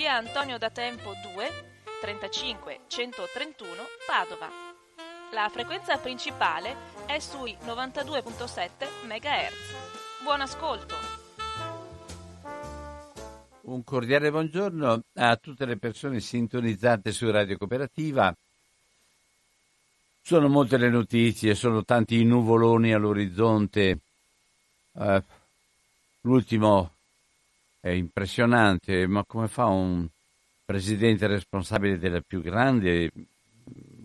[0.00, 1.50] via Antonio da Tempo 2
[2.00, 4.48] 35 131 Padova.
[5.34, 8.70] La frequenza principale è sui 92.7
[9.04, 10.22] MHz.
[10.22, 10.94] Buon ascolto!
[13.60, 18.34] Un cordiale buongiorno a tutte le persone sintonizzate su Radio Cooperativa.
[20.22, 23.98] Sono molte le notizie, sono tanti i nuvoloni all'orizzonte.
[24.92, 25.22] Uh,
[26.22, 26.99] l'ultimo
[27.80, 30.06] è impressionante, ma come fa un
[30.64, 33.10] presidente responsabile della più grande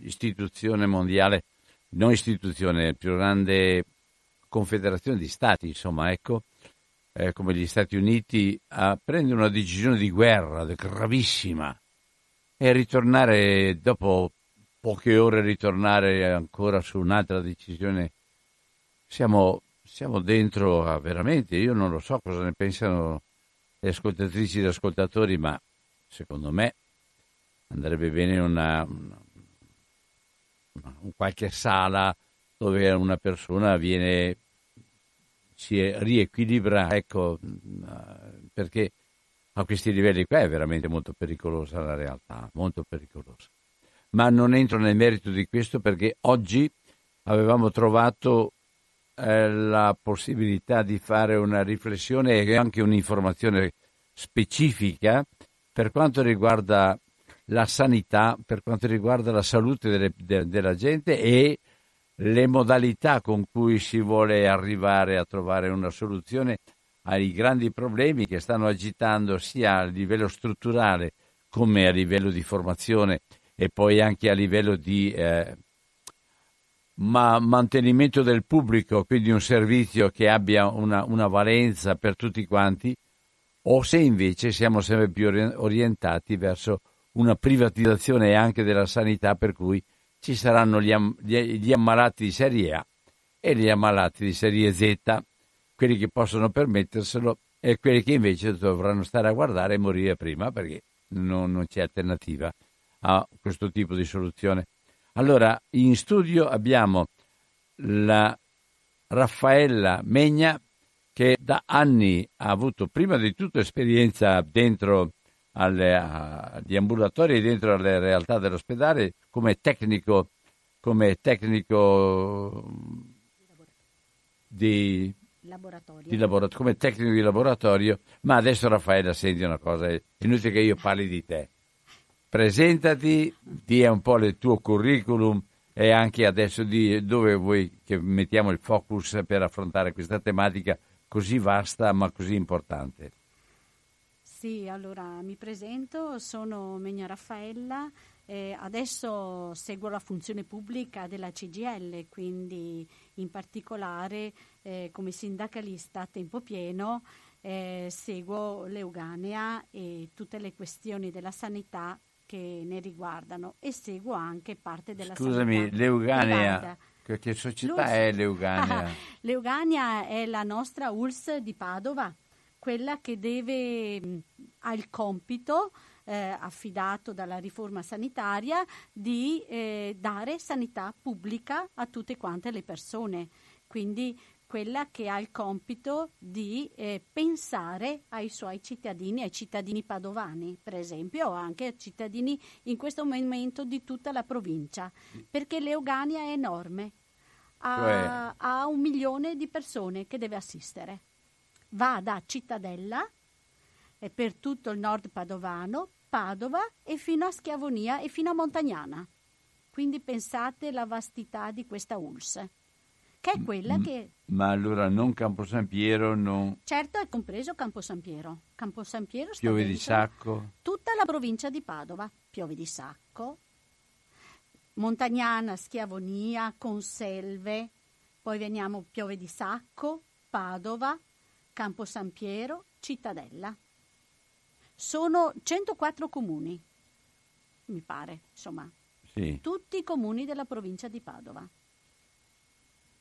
[0.01, 1.43] istituzione mondiale,
[1.89, 3.83] non istituzione, più grande
[4.47, 6.43] confederazione di stati, insomma, ecco,
[7.13, 11.77] eh, come gli Stati Uniti, a prendere una decisione di guerra gravissima
[12.57, 14.31] e ritornare dopo
[14.79, 18.11] poche ore ritornare ancora su un'altra decisione.
[19.07, 23.21] Siamo, siamo dentro a veramente, io non lo so cosa ne pensano
[23.85, 25.59] le ascoltatrici e gli ascoltatori, ma
[26.07, 26.73] secondo me
[27.67, 29.23] andrebbe bene una, una
[31.03, 32.15] in qualche sala
[32.57, 34.37] dove una persona viene,
[35.53, 37.37] si riequilibra, ecco,
[38.51, 38.91] perché
[39.53, 43.47] a questi livelli qua è veramente molto pericolosa la realtà, molto pericolosa.
[44.11, 46.69] Ma non entro nel merito di questo perché oggi
[47.23, 48.53] avevamo trovato
[49.15, 53.71] la possibilità di fare una riflessione e anche un'informazione
[54.13, 55.23] specifica
[55.71, 56.97] per quanto riguarda
[57.49, 61.59] la sanità, per quanto riguarda la salute delle, de, della gente e
[62.19, 66.59] le modalità con cui si vuole arrivare a trovare una soluzione
[67.03, 71.11] ai grandi problemi che stanno agitando sia a livello strutturale
[71.49, 73.19] come a livello di formazione
[73.53, 75.55] e poi anche a livello di eh,
[76.95, 82.95] ma mantenimento del pubblico, quindi un servizio che abbia una, una, valenza per tutti quanti,
[83.63, 86.81] o se invece siamo sempre più orientati verso
[87.13, 89.83] una privatizzazione anche della sanità per cui
[90.19, 92.85] ci saranno gli, am- gli ammalati di serie A
[93.39, 94.95] e gli ammalati di serie Z,
[95.75, 100.51] quelli che possono permetterselo e quelli che invece dovranno stare a guardare e morire prima
[100.51, 102.51] perché non, non c'è alternativa
[103.01, 104.65] a questo tipo di soluzione.
[105.17, 107.05] Allora, in studio abbiamo
[107.77, 108.37] la
[109.07, 110.59] Raffaella Megna
[111.13, 115.11] che da anni ha avuto prima di tutto esperienza dentro
[115.53, 120.31] alle, agli ambulatori dentro alle realtà dell'ospedale come tecnico,
[120.81, 122.69] come tecnico
[124.49, 126.09] di laboratorio.
[126.09, 130.59] Di laboratorio, come tecnico di laboratorio, ma adesso Raffaella senti una cosa, è inutile che
[130.59, 131.47] io parli di te.
[132.29, 135.41] Presentati, dia un po' il tuo curriculum
[135.73, 140.77] e anche adesso di dove vuoi che mettiamo il focus per affrontare questa tematica
[141.07, 143.11] così vasta ma così importante.
[144.21, 147.91] Sì, allora mi presento, sono Megna Raffaella,
[148.25, 156.07] eh, adesso seguo la funzione pubblica della CGL, quindi in particolare eh, come sindacalista a
[156.07, 157.03] tempo pieno
[157.41, 164.55] eh, seguo l'Euganea e tutte le questioni della sanità che ne riguardano e seguo anche
[164.55, 165.67] parte della Scusami, sanità.
[165.67, 167.89] Scusami, l'Euganea, che società L'ULS.
[167.89, 168.89] è l'Euganea?
[169.21, 172.13] L'Euganea è la nostra ULS di Padova
[172.65, 174.23] quella che deve,
[174.61, 175.71] ha il compito
[176.03, 183.27] eh, affidato dalla riforma sanitaria di eh, dare sanità pubblica a tutte quante le persone.
[183.67, 190.57] Quindi quella che ha il compito di eh, pensare ai suoi cittadini, ai cittadini padovani,
[190.61, 194.91] per esempio, o anche ai cittadini in questo momento di tutta la provincia,
[195.29, 196.93] perché l'Eugania è enorme,
[197.57, 198.33] ha, cioè...
[198.37, 201.01] ha un milione di persone che deve assistere.
[201.69, 203.09] Va da Cittadella,
[203.97, 209.05] e per tutto il nord padovano, Padova e fino a Schiavonia e fino a Montagnana.
[209.69, 212.41] Quindi pensate alla vastità di questa ULS,
[213.25, 214.11] che è quella che...
[214.25, 216.59] Ma allora non Campo San Piero, non...
[216.63, 218.41] Certo è compreso Campo San Piero.
[218.53, 220.51] Campo San Piero sta Piove di Sacco.
[220.61, 223.39] Tutta la provincia di Padova, Piove di Sacco,
[224.73, 227.71] Montagnana, Schiavonia, Conselve,
[228.21, 230.95] poi veniamo Piove di Sacco, Padova,
[231.51, 233.55] Campo San Piero, Cittadella.
[234.75, 236.61] Sono 104 comuni,
[237.65, 238.69] mi pare, insomma,
[239.01, 239.39] Sì.
[239.41, 241.49] tutti i comuni della provincia di Padova.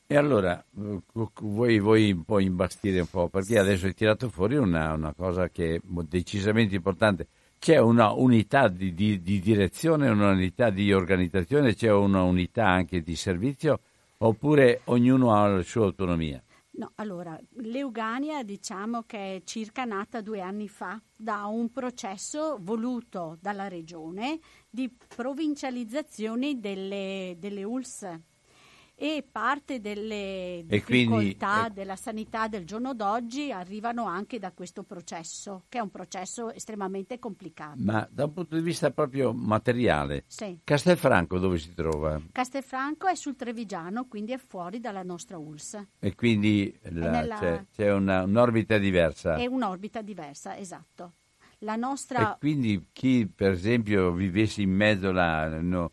[0.06, 1.00] E allora eh,
[1.40, 5.48] vuoi, vuoi un po' imbastire un po', perché adesso hai tirato fuori una, una cosa
[5.48, 7.26] che è decisamente importante.
[7.58, 13.00] C'è una unità di, di- di direzione, una unità di organizzazione, c'è una unità anche
[13.00, 13.80] di servizio,
[14.18, 16.42] oppure ognuno ha la sua autonomia?
[16.76, 23.38] No, allora, l'Eugania diciamo che è circa nata due anni fa da un processo voluto
[23.40, 28.18] dalla Regione di provincializzazione delle, delle ULS
[28.96, 34.52] e parte delle E quindi, difficoltà eh, della sanità del giorno d'oggi arrivano anche da
[34.52, 37.74] questo processo, che è un processo estremamente complicato.
[37.78, 40.58] Ma da un punto di vista proprio materiale, Sì.
[40.62, 42.20] Castelfranco dove si trova?
[42.30, 45.86] Castelfranco è sul Trevigiano, quindi è fuori dalla nostra ULS.
[45.98, 49.34] E quindi la- nella- c'è, c'è una- un'orbita diversa.
[49.36, 51.14] È un'orbita diversa, esatto.
[51.58, 55.92] La E nostra quindi chi per esempio vivesse in mezzo là, no,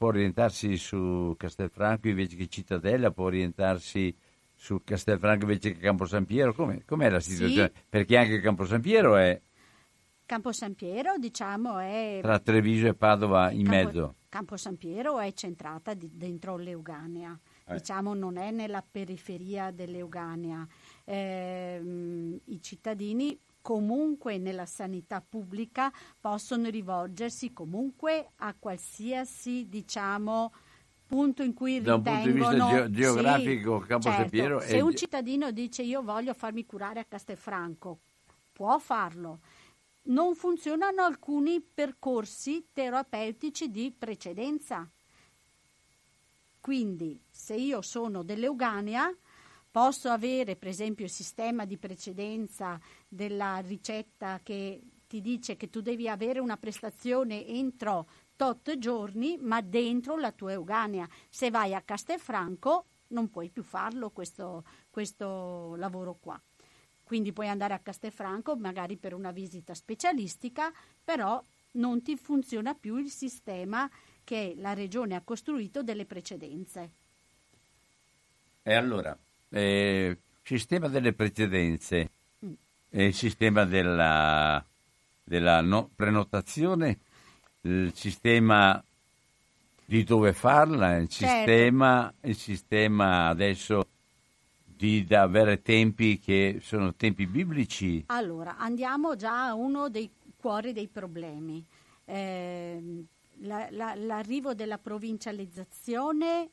[0.00, 4.16] può orientarsi su Castelfranco invece che Cittadella, può orientarsi
[4.54, 6.54] su Castelfranco invece che Campo San Piero?
[6.54, 7.70] Com'è, com'è la situazione?
[7.86, 9.38] Perché anche Campo San Piero è
[10.24, 14.14] Campo San Piero, diciamo, è tra Treviso e Padova in Campo, mezzo.
[14.30, 17.74] Campo San Piero è centrata di- dentro l'Euganea, Eh.
[17.74, 20.66] diciamo non è nella periferia dell'Euganea.
[21.04, 30.52] Ehm, I cittadini comunque nella sanità pubblica possono rivolgersi comunque a qualsiasi, diciamo,
[31.06, 34.58] punto in cui Da un punto di vista ritengono geo- geografico, Sì, Campo San certo.
[34.60, 37.98] È se un cittadino dice io voglio farmi curare a Castelfranco
[38.52, 39.40] può farlo
[40.02, 44.88] non funzionano alcuni percorsi terapeutici di precedenza.
[46.60, 49.12] Quindi, se io sono dell'Euganea,
[49.70, 52.78] posso avere, per esempio, il sistema di precedenza
[53.08, 59.60] della ricetta che ti dice che tu devi avere una prestazione entro tot giorni, ma
[59.60, 61.08] dentro la tua Euganea.
[61.28, 66.40] Se vai a Castelfranco non puoi più farlo questo, questo lavoro qua.
[67.02, 70.72] Quindi puoi andare a Castelfranco magari per una visita specialistica,
[71.02, 73.90] però non ti funziona più il sistema
[74.22, 76.90] che la regione ha costruito delle precedenze.
[78.62, 79.18] E allora,
[79.50, 82.10] eh, sistema delle precedenze,
[82.44, 82.52] Mm.
[82.90, 84.64] e il sistema della,
[85.22, 86.98] della no- prenotazione,
[87.62, 88.82] il sistema
[89.84, 91.34] di dove farla, il Certo.
[91.36, 93.86] sistema, il sistema adesso
[94.64, 98.04] di avere tempi che sono tempi biblici.
[98.06, 101.62] Allora, andiamo già a uno dei cuori dei problemi.
[102.06, 103.04] Ehm,
[103.42, 106.48] la- la- l'arrivo della provincializzazione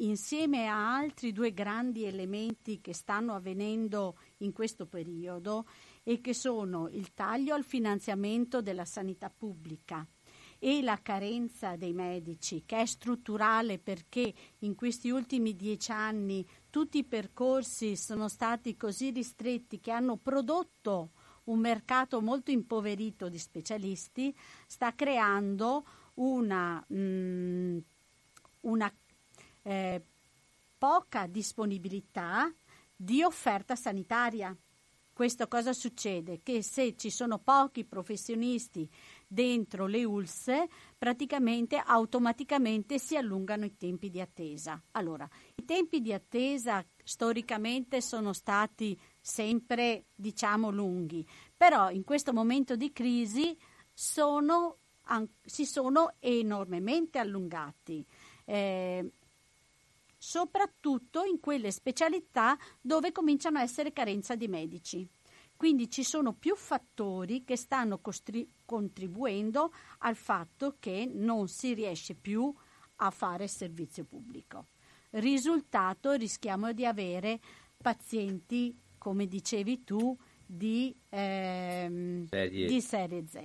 [0.00, 5.66] insieme a altri due grandi elementi che stanno avvenendo in questo periodo
[6.02, 10.06] e che sono il taglio al finanziamento della sanità pubblica
[10.62, 16.98] e la carenza dei medici, che è strutturale perché in questi ultimi dieci anni tutti
[16.98, 21.12] i percorsi sono stati così ristretti che hanno prodotto
[21.44, 24.34] un mercato molto impoverito di specialisti,
[24.66, 25.84] sta creando
[26.14, 27.78] una, mm,
[28.60, 28.92] una
[29.70, 30.02] eh,
[30.76, 32.52] poca disponibilità
[32.96, 34.56] di offerta sanitaria.
[35.12, 36.40] Questo cosa succede?
[36.42, 38.90] Che se ci sono pochi professionisti
[39.28, 40.50] dentro le ULS,
[40.98, 44.82] praticamente automaticamente si allungano i tempi di attesa.
[44.92, 51.24] Allora, i tempi di attesa storicamente sono stati sempre, diciamo, lunghi,
[51.56, 53.56] però in questo momento di crisi
[53.92, 54.78] sono,
[55.44, 58.04] si sono enormemente allungati.
[58.46, 59.12] Eh,
[60.22, 65.08] soprattutto in quelle specialità dove cominciano a essere carenza di medici.
[65.56, 72.14] Quindi ci sono più fattori che stanno costri- contribuendo al fatto che non si riesce
[72.14, 72.54] più
[72.96, 74.66] a fare servizio pubblico.
[75.12, 77.40] Risultato rischiamo di avere
[77.78, 82.66] pazienti, come dicevi tu, di, ehm, Serie.
[82.66, 83.38] di serie Z.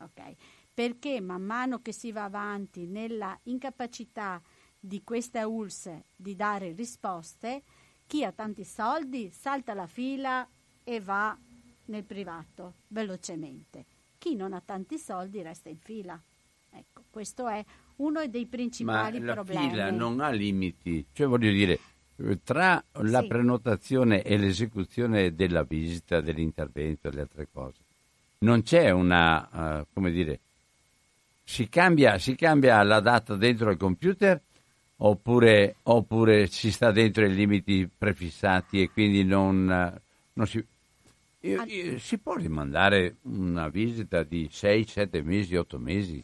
[0.00, 0.34] Ok?
[0.72, 4.40] Perché man mano che si va avanti nella incapacità
[4.84, 7.62] di questa ULS di dare risposte,
[8.04, 10.46] chi ha tanti soldi salta la fila
[10.82, 11.36] e va
[11.84, 13.84] nel privato velocemente.
[14.18, 16.20] Chi non ha tanti soldi resta in fila.
[16.70, 17.64] Ecco, questo è
[17.96, 19.70] uno dei principali Ma la problemi.
[19.70, 21.78] fila non ha limiti, cioè voglio dire,
[22.42, 23.26] tra la Sì.
[23.28, 27.78] prenotazione e l'esecuzione della visita, dell'intervento e le altre cose,
[28.38, 30.40] non c'è una, eh, come dire,
[31.44, 34.40] si cambia, si cambia la data dentro il computer
[35.04, 40.00] oppure, oppure si sta dentro i limiti prefissati e quindi non, eh,
[40.34, 40.64] non si...
[41.40, 46.22] io- io- si può rimandare una visita di 6, 7 mesi, 8 mesi?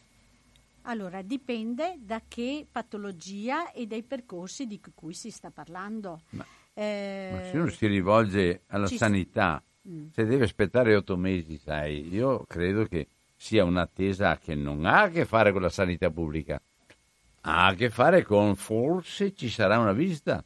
[0.83, 6.21] Allora, dipende da che patologia e dai percorsi di cui si sta parlando.
[6.29, 10.07] Ma- Eh, Ma se uno si rivolge alla sanità, Mm.
[10.13, 15.09] se deve aspettare otto mesi, sai, io credo che sia un'attesa che non ha a
[15.09, 16.61] che fare con la sanità pubblica,
[17.49, 20.43] ha a che fare con forse ci sarà una visita.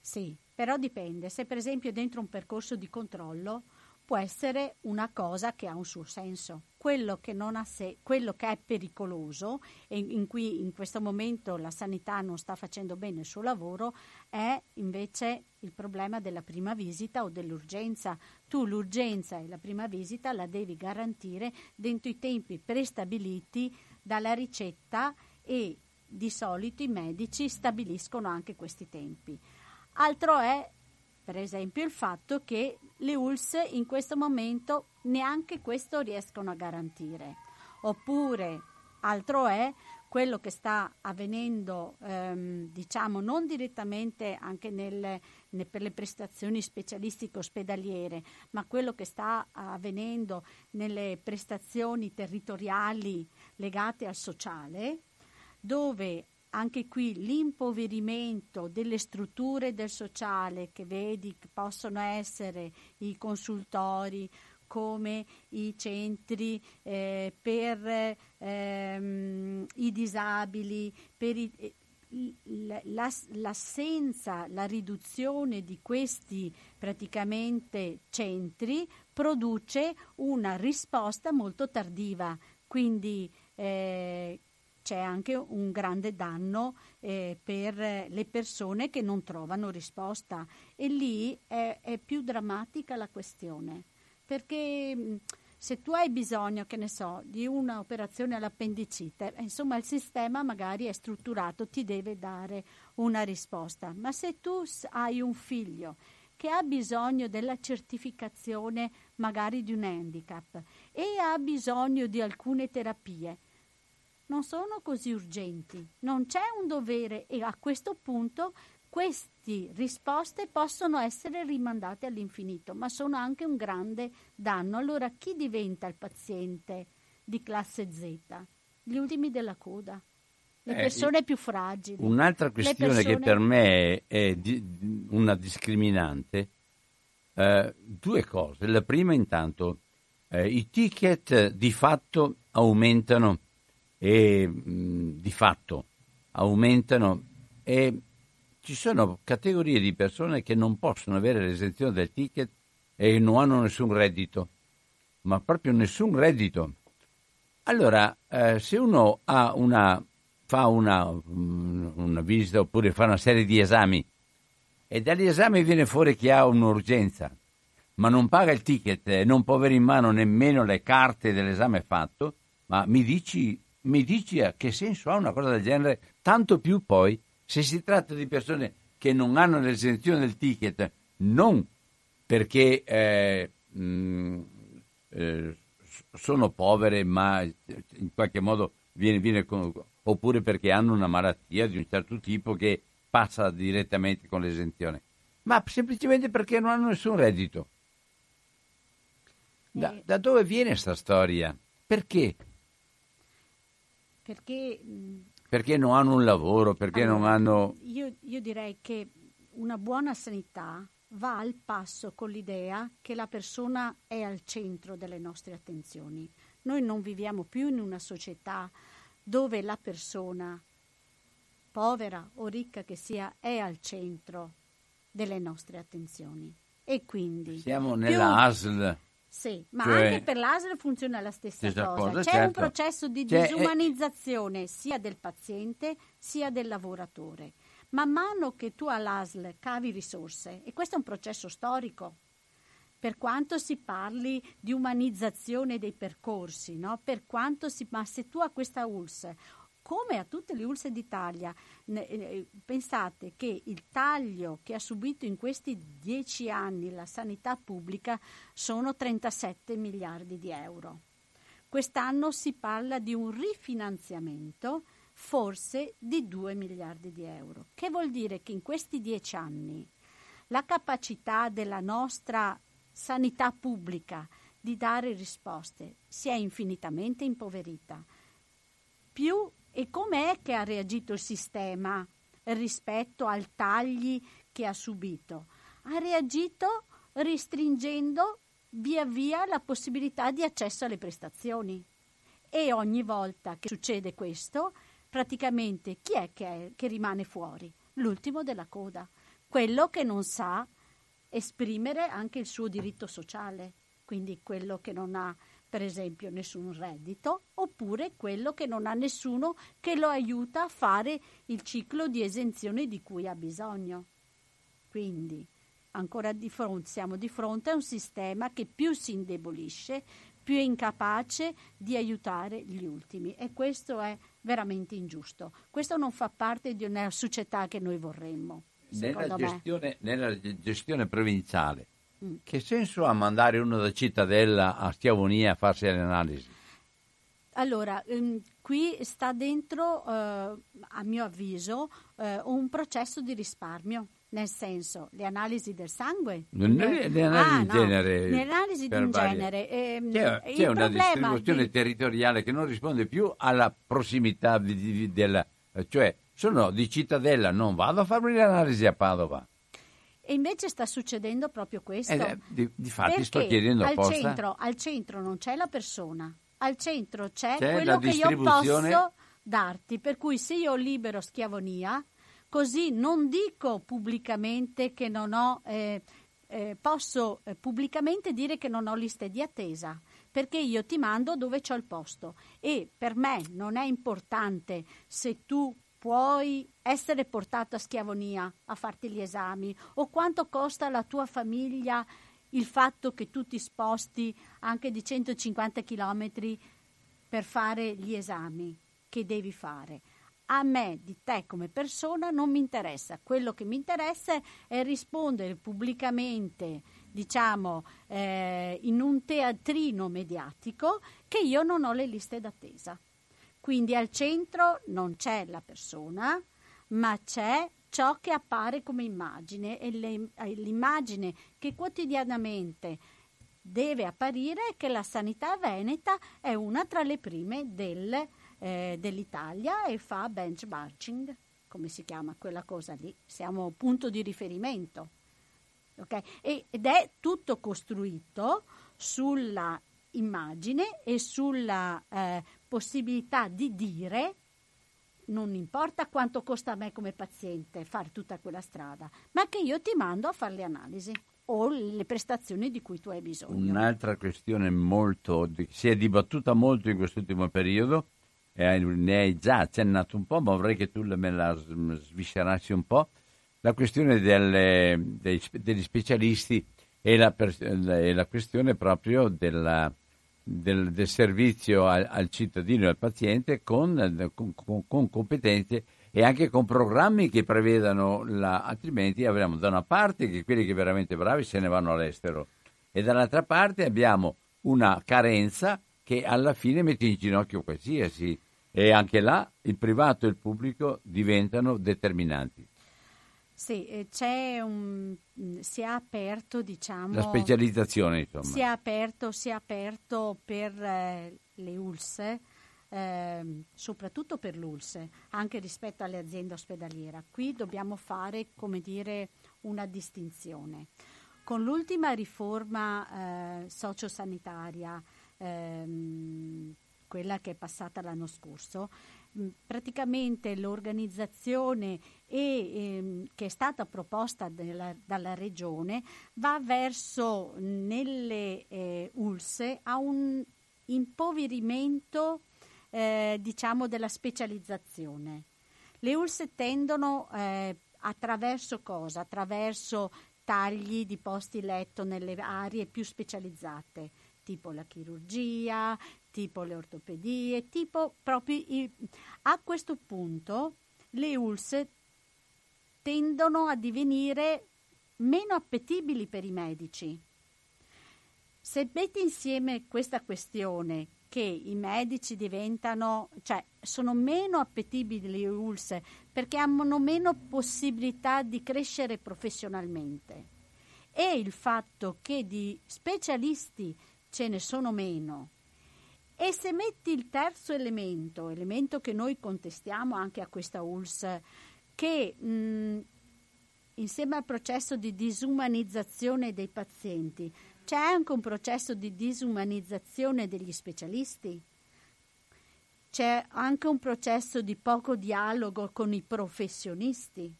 [0.00, 1.28] Sì, però dipende.
[1.28, 3.64] Se per esempio dentro un percorso di controllo
[4.10, 6.62] può essere una cosa che ha un suo senso.
[6.76, 12.20] Quello che, se- quello che è pericoloso e in cui in questo momento la sanità
[12.20, 13.94] non sta facendo bene il suo lavoro
[14.28, 18.18] è invece il problema della prima visita o dell'urgenza.
[18.48, 25.14] Tu l'urgenza e la prima visita la devi garantire dentro i tempi prestabiliti dalla ricetta
[25.42, 25.78] e
[26.10, 29.38] di solito i medici stabiliscono anche questi tempi.
[29.94, 30.68] Altro è,
[31.24, 37.36] per esempio, il fatto che le ULS in questo momento neanche questo riescono a garantire.
[37.82, 38.60] Oppure,
[39.00, 39.72] altro è
[40.08, 47.38] quello che sta avvenendo, ehm, diciamo, non direttamente anche nel- ne- per le prestazioni specialistiche
[47.38, 53.24] ospedaliere, ma quello che sta avvenendo nelle prestazioni territoriali
[53.56, 55.02] legate al sociale,
[55.60, 64.28] dove anche qui l'impoverimento delle strutture del sociale che vedi che possono essere i consultori
[64.66, 71.74] come i centri eh, per ehm, i disabili, per i- eh,
[73.32, 82.36] l'assenza, la riduzione di questi praticamente centri produce una risposta molto tardiva,
[82.66, 84.40] quindi eh,
[84.82, 87.74] c'è anche un grande danno eh, per
[88.08, 90.46] le persone che non trovano risposta.
[90.76, 93.84] E lì è, è più drammatica la questione
[94.30, 95.16] perché mh,
[95.58, 100.84] se tu hai bisogno, che ne so, di un'operazione all'appendicite, eh, insomma il sistema magari
[100.84, 105.96] è strutturato, ti deve dare una risposta, ma se tu hai un figlio
[106.36, 113.38] che ha bisogno della certificazione magari di un handicap e ha bisogno di alcune terapie,
[114.30, 118.54] non sono così urgenti, non c'è un dovere e a questo punto
[118.88, 124.78] queste risposte possono essere rimandate all'infinito, ma sono anche un grande danno.
[124.78, 126.86] Allora chi diventa il paziente
[127.24, 128.18] di classe Z?
[128.84, 130.00] Gli ultimi della coda,
[130.62, 132.02] le Eh, persone più fragili.
[132.02, 136.48] Un'altra questione che per me è, è di- una discriminante,
[137.34, 138.66] eh, due cose.
[138.66, 139.78] La prima intanto,
[140.28, 143.38] eh, i ticket di fatto aumentano
[144.02, 145.84] e mh, di fatto
[146.32, 147.22] aumentano
[147.62, 148.00] e
[148.62, 152.48] ci sono categorie di persone che non possono avere l'esenzione del ticket
[152.96, 154.48] e non hanno nessun reddito,
[155.22, 156.74] ma proprio nessun reddito.
[157.64, 160.02] Allora, eh, se uno una,
[160.46, 164.04] fa una, una visita oppure fa una serie di esami
[164.88, 167.30] e dagli esami viene fuori che ha un'urgenza,
[167.96, 171.82] ma non paga il ticket e non può avere in mano nemmeno le carte dell'esame
[171.86, 172.34] fatto,
[172.66, 176.00] ma mi dici, mi dici a che senso ha una cosa del genere?
[176.22, 181.66] Tanto più poi se si tratta di persone che non hanno l'esenzione del ticket, non
[182.26, 184.40] perché eh, mh,
[185.08, 189.72] eh, s- sono povere, ma in qualche modo viene, viene con-
[190.02, 195.02] oppure perché hanno una malattia di un certo tipo che passa direttamente con l'esenzione,
[195.44, 197.68] ma semplicemente perché non hanno nessun reddito.
[199.72, 200.02] Da, Eh.
[200.04, 201.56] da dove viene questa storia?
[201.86, 202.36] Perché?
[204.34, 204.80] Perché
[205.48, 207.76] Perché non hanno un lavoro, perché non Allora, hanno...
[207.82, 209.08] Io, io direi che
[209.54, 215.18] una buona sanità va al passo con l'idea che la persona è al centro delle
[215.18, 216.30] nostre attenzioni.
[216.62, 218.70] Noi non viviamo più in una società
[219.20, 220.62] dove la persona,
[221.72, 224.52] povera o ricca che sia, è al centro
[225.10, 226.54] delle nostre attenzioni.
[226.84, 228.96] E quindi Siamo più- nella ASL.
[229.32, 231.94] Sì, ma Cioè- anche per l'ASL funziona la stessa cosa.
[231.94, 232.46] cosa, C'è certo.
[232.46, 237.52] un processo di Cioè, è- disumanizzazione sia del paziente sia del lavoratore.
[237.90, 242.16] Man mano che tu all'ASL cavi risorse, e questo è un processo storico,
[242.98, 247.00] per quanto si parli di umanizzazione dei percorsi, no?
[247.02, 249.28] per quanto si, ma se tu a questa ULS
[249.90, 251.52] come a tutte le ULSE d'Italia,
[251.86, 258.16] eh, pensate che il taglio che ha subito in questi dieci anni la sanità pubblica
[258.54, 261.00] sono 37 miliardi di euro.
[261.68, 268.44] Quest'anno si parla di un rifinanziamento forse di 2 miliardi di euro, che vuol dire
[268.44, 269.84] che in questi dieci anni
[270.46, 272.56] la capacità della nostra
[272.92, 274.28] sanità pubblica
[274.60, 278.04] di dare risposte si è infinitamente impoverita.
[279.12, 282.06] Più e com'è che ha reagito il sistema
[282.44, 285.46] rispetto ai tagli che ha subito?
[285.82, 291.84] Ha reagito restringendo via via la possibilità di accesso alle prestazioni.
[292.48, 294.72] E ogni volta che succede questo,
[295.08, 297.72] praticamente chi è che, è, che rimane fuori?
[297.94, 299.08] L'ultimo della coda,
[299.46, 300.66] quello che non sa
[301.28, 303.74] esprimere anche il suo diritto sociale,
[304.04, 305.34] quindi quello che non ha
[305.70, 311.18] per esempio nessun reddito, oppure quello che non ha nessuno che lo aiuta a fare
[311.46, 314.06] il ciclo di esenzione di cui ha bisogno.
[314.88, 315.46] Quindi,
[315.92, 320.02] ancora di fronte, siamo di fronte a un sistema che più si indebolisce,
[320.42, 325.52] più è incapace di aiutare gli ultimi e questo è veramente ingiusto.
[325.70, 328.64] Questo non fa parte di una società che noi vorremmo.
[328.90, 331.86] Nella gestione, nella gestione provinciale.
[332.42, 336.48] Che senso ha mandare uno da Cittadella a Schiavonia a farsi le analisi?
[337.54, 344.06] Allora, ehm, qui sta dentro, eh, a mio avviso, eh, un processo di risparmio.
[344.32, 346.44] Nel senso, le analisi del sangue?
[346.50, 348.28] Le, le analisi ah, in genere.
[348.28, 349.68] Le analisi in genere.
[349.68, 351.70] Ehm, c'è, c'è una distribuzione di...
[351.70, 355.44] territoriale che non risponde più alla prossimità di, di, della...
[355.88, 359.44] Cioè, sono di Cittadella, non vado a farmi le analisi a Padova.
[360.30, 362.12] E invece sta succedendo proprio questo.
[362.12, 364.14] Eh, di, di fatti sto chiedendo al apposta.
[364.14, 369.12] Centro, al centro non c'è la persona, al centro c'è, c'è quello che io posso
[369.42, 369.98] darti.
[369.98, 372.06] Per cui se io libero schiavonia,
[372.48, 375.62] così non dico pubblicamente che non ho...
[375.64, 376.00] Eh,
[376.46, 380.00] eh, posso eh, pubblicamente dire che non ho liste di attesa
[380.30, 385.44] perché io ti mando dove c'ho il posto e per me non è importante se
[385.46, 391.26] tu puoi essere portato a schiavonia a farti gli esami o quanto costa alla tua
[391.26, 392.04] famiglia
[392.50, 396.30] il fatto che tu ti sposti anche di 150 km
[397.28, 400.00] per fare gli esami che devi fare.
[400.46, 403.20] A me, di te come persona, non mi interessa.
[403.22, 411.62] Quello che mi interessa è rispondere pubblicamente, diciamo, eh, in un teatrino mediatico che io
[411.62, 412.98] non ho le liste d'attesa.
[413.60, 416.42] Quindi al centro non c'è la persona,
[416.90, 422.98] ma c'è ciò che appare come immagine e le, eh, l'immagine che quotidianamente
[423.60, 429.84] deve apparire è che la sanità veneta è una tra le prime del, eh, dell'Italia
[429.84, 431.36] e fa benchmarking,
[431.68, 435.10] come si chiama quella cosa lì, siamo punto di riferimento.
[436.00, 436.22] Okay?
[436.40, 438.64] ed è tutto costruito
[438.96, 439.78] sulla
[440.12, 444.36] immagine e sulla eh, possibilità di dire
[445.30, 449.80] non importa quanto costa a me come paziente fare tutta quella strada, ma che io
[449.80, 451.12] ti mando a fare le analisi
[451.46, 453.70] o le prestazioni di cui tu hai bisogno.
[453.70, 458.06] Un'altra questione molto, si è dibattuta molto in quest'ultimo periodo,
[458.52, 462.86] eh, ne hai già accennato un po', ma vorrei che tu me la sviscerassi un
[462.86, 463.08] po',
[463.60, 466.64] la questione delle, dei, degli specialisti
[467.00, 469.92] e la, e la questione proprio della,
[470.42, 476.48] del, del servizio al, al, cittadino e al paziente con, con, con, competenze e anche
[476.48, 481.44] con programmi che prevedano, la, altrimenti avremo da una parte che quelli che veramente bravi
[481.44, 482.48] se ne vanno all'estero
[482.90, 488.38] e dall'altra parte abbiamo una carenza che alla fine mette in ginocchio qualsiasi
[488.72, 492.66] e anche là il privato e il pubblico diventano determinanti.
[493.60, 495.14] Sì, c'è un,
[495.60, 497.12] si è aperto, diciamo...
[497.12, 498.44] La specializzazione, insomma.
[498.44, 502.40] Si è aperto, si è aperto per eh, le ULSE,
[502.88, 507.26] eh, soprattutto per l'ULSE, anche rispetto alle aziende ospedaliere.
[507.30, 509.28] Qui dobbiamo fare, come dire,
[509.60, 510.86] una distinzione.
[511.44, 515.02] Con l'ultima riforma eh, sociosanitaria,
[515.36, 516.74] ehm,
[517.06, 518.88] quella che è passata l'anno scorso,
[519.66, 526.02] praticamente l'organizzazione e, ehm, che è stata proposta della, dalla regione
[526.34, 530.44] va verso nelle eh, ULSE a un
[530.86, 532.42] impoverimento
[532.90, 535.44] eh, diciamo della specializzazione.
[536.00, 539.20] Le ULSE tendono eh, attraverso cosa?
[539.20, 540.10] Attraverso
[540.44, 544.10] tagli di posti letto nelle aree più specializzate,
[544.42, 545.96] tipo la chirurgia,
[546.30, 548.90] tipo le ortopedie, tipo proprio i...
[549.42, 550.76] a questo punto
[551.10, 551.86] le ULS
[553.02, 554.66] tendono a divenire
[555.16, 557.18] meno appetibili per i medici.
[558.60, 565.98] Se metti insieme questa questione che i medici diventano, cioè sono meno appetibili le ULS
[566.32, 570.58] perché hanno meno possibilità di crescere professionalmente
[571.12, 573.96] e il fatto che di specialisti
[574.28, 575.50] ce ne sono meno
[576.42, 581.38] e se metti il terzo elemento, elemento che noi contestiamo anche a questa ULS,
[581.94, 583.00] che mh,
[583.96, 591.62] insieme al processo di disumanizzazione dei pazienti c'è anche un processo di disumanizzazione degli specialisti?
[593.10, 597.54] C'è anche un processo di poco dialogo con i professionisti?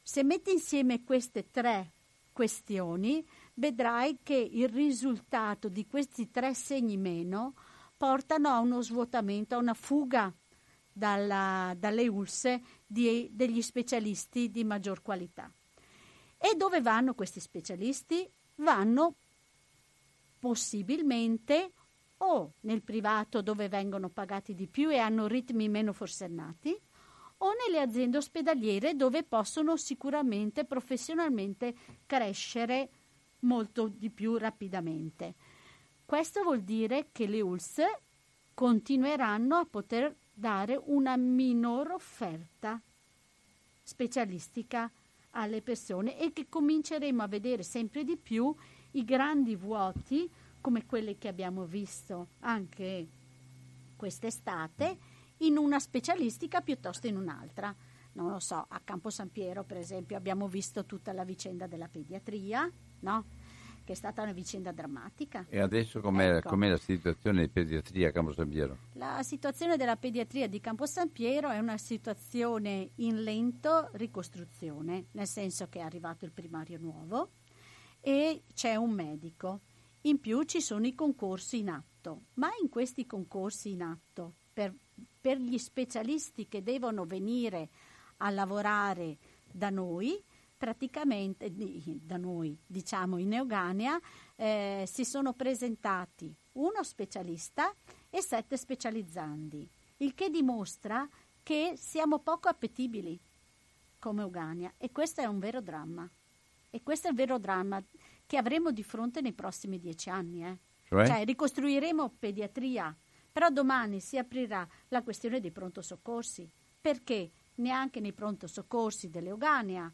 [0.00, 1.92] Se metti insieme queste tre
[2.32, 7.54] questioni, vedrai che il risultato di questi tre segni meno
[7.96, 10.32] portano a uno svuotamento, a una fuga
[10.92, 15.50] dalla, dalle ulse di, degli specialisti di maggior qualità.
[16.36, 18.30] E dove vanno questi specialisti?
[18.56, 19.16] vanno
[20.38, 21.72] possibilmente
[22.18, 26.78] o nel privato dove vengono pagati di più e hanno ritmi meno forsennati
[27.38, 31.74] o nelle aziende ospedaliere dove possono sicuramente professionalmente
[32.06, 32.90] crescere
[33.44, 35.34] molto di più rapidamente.
[36.04, 37.80] Questo vuol dire che le ULS
[38.52, 42.80] continueranno a poter dare una minor offerta
[43.82, 44.90] specialistica
[45.30, 48.54] alle persone e che cominceremo a vedere sempre di più
[48.92, 50.30] i grandi vuoti
[50.60, 53.06] come quelli che abbiamo visto anche
[53.96, 54.96] quest'estate
[55.38, 57.74] in una specialistica piuttosto in un'altra.
[58.12, 61.88] Non lo so, a Campo San Piero per esempio abbiamo visto tutta la vicenda della
[61.88, 62.70] pediatria,
[63.04, 63.24] no?
[63.84, 65.44] che è stata una vicenda drammatica.
[65.48, 66.48] E adesso com'è, ecco.
[66.48, 68.78] com'è la situazione di pediatria a Campo San Piero?
[68.94, 75.26] La situazione della pediatria di Campo San Piero è una situazione in lento ricostruzione, nel
[75.26, 77.32] senso che è arrivato il primario nuovo
[78.00, 79.60] e c'è un medico.
[80.02, 84.74] In più ci sono i concorsi in atto, ma in questi concorsi in atto, per,
[85.20, 87.68] per gli specialisti che devono venire
[88.18, 89.18] a lavorare
[89.50, 90.22] da noi,
[90.56, 91.52] praticamente
[92.02, 94.00] da noi, diciamo in Neoganea,
[94.36, 97.72] eh, si sono presentati uno specialista
[98.10, 101.08] e sette specializzandi, il che dimostra
[101.42, 103.20] che siamo poco appetibili
[103.98, 106.08] come Eugania e questo è un vero dramma.
[106.70, 107.82] E questo è il vero dramma
[108.26, 110.44] che avremo di fronte nei prossimi dieci anni.
[110.44, 110.58] Eh.
[110.88, 111.06] Cioè?
[111.06, 112.96] cioè ricostruiremo pediatria,
[113.32, 116.48] però domani si aprirà la questione dei pronto soccorsi,
[116.80, 119.92] perché neanche nei pronto soccorsi dell'Eugania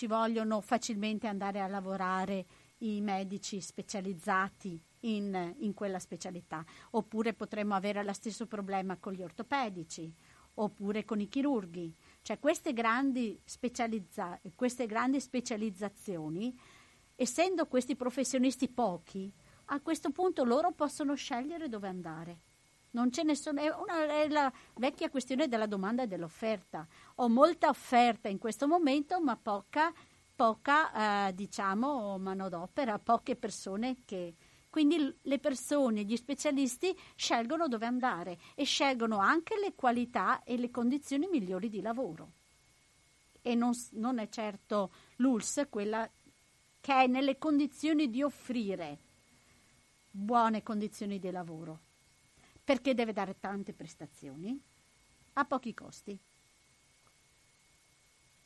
[0.00, 2.46] ci vogliono facilmente andare a lavorare
[2.78, 9.22] i medici specializzati in, in, quella specialità, oppure potremmo avere lo stesso problema con gli
[9.22, 10.10] ortopedici,
[10.54, 11.94] oppure con i chirurghi.
[12.22, 16.58] Cioè queste grandi, specializza- queste grandi specializzazioni,
[17.14, 19.30] essendo questi professionisti pochi,
[19.66, 22.40] a questo punto loro possono scegliere dove andare.
[22.92, 26.86] Non ce ne sono, è, una, è la vecchia questione della domanda e dell'offerta.
[27.16, 29.92] Ho molta offerta in questo momento, ma poca,
[30.34, 34.34] poca eh, diciamo, manodopera, poche persone che...
[34.70, 40.70] Quindi le persone, gli specialisti scelgono dove andare e scelgono anche le qualità e le
[40.70, 42.30] condizioni migliori di lavoro.
[43.42, 46.08] E non, non è certo l'ULS quella
[46.80, 48.98] che è nelle condizioni di offrire
[50.08, 51.80] buone condizioni di lavoro
[52.70, 54.56] perché deve dare tante prestazioni
[55.32, 56.16] a pochi costi.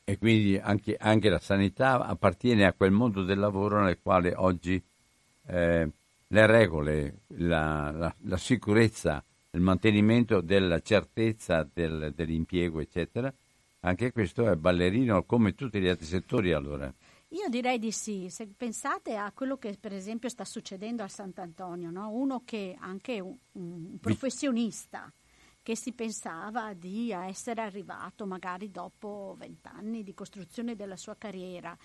[0.03, 4.83] E quindi anche, anche la sanità appartiene a quel mondo del lavoro nel quale oggi
[5.45, 5.89] eh,
[6.25, 13.31] le regole, la, la, la, sicurezza, il mantenimento della certezza del, dell'impiego, eccetera,
[13.81, 16.91] anche questo è ballerino come tutti gli altri settori allora.
[17.35, 21.91] Io direi di sì, se pensate a quello che per esempio sta succedendo a Sant'Antonio,
[21.91, 22.09] no?
[22.09, 25.11] uno che anche un, un professionista
[25.61, 31.77] che si pensava di essere arrivato magari dopo vent'anni di costruzione della sua carriera,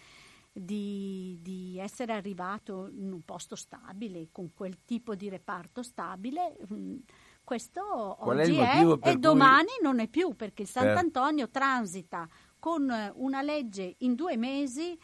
[0.53, 6.97] di, di, essere arrivato in un posto stabile, con quel tipo di reparto stabile, mm,
[7.43, 9.19] questo Qual oggi è, è e cui...
[9.19, 11.59] domani non è più, perché Sant'Antonio certo.
[11.59, 12.29] transita
[12.61, 14.97] con una legge in due mesi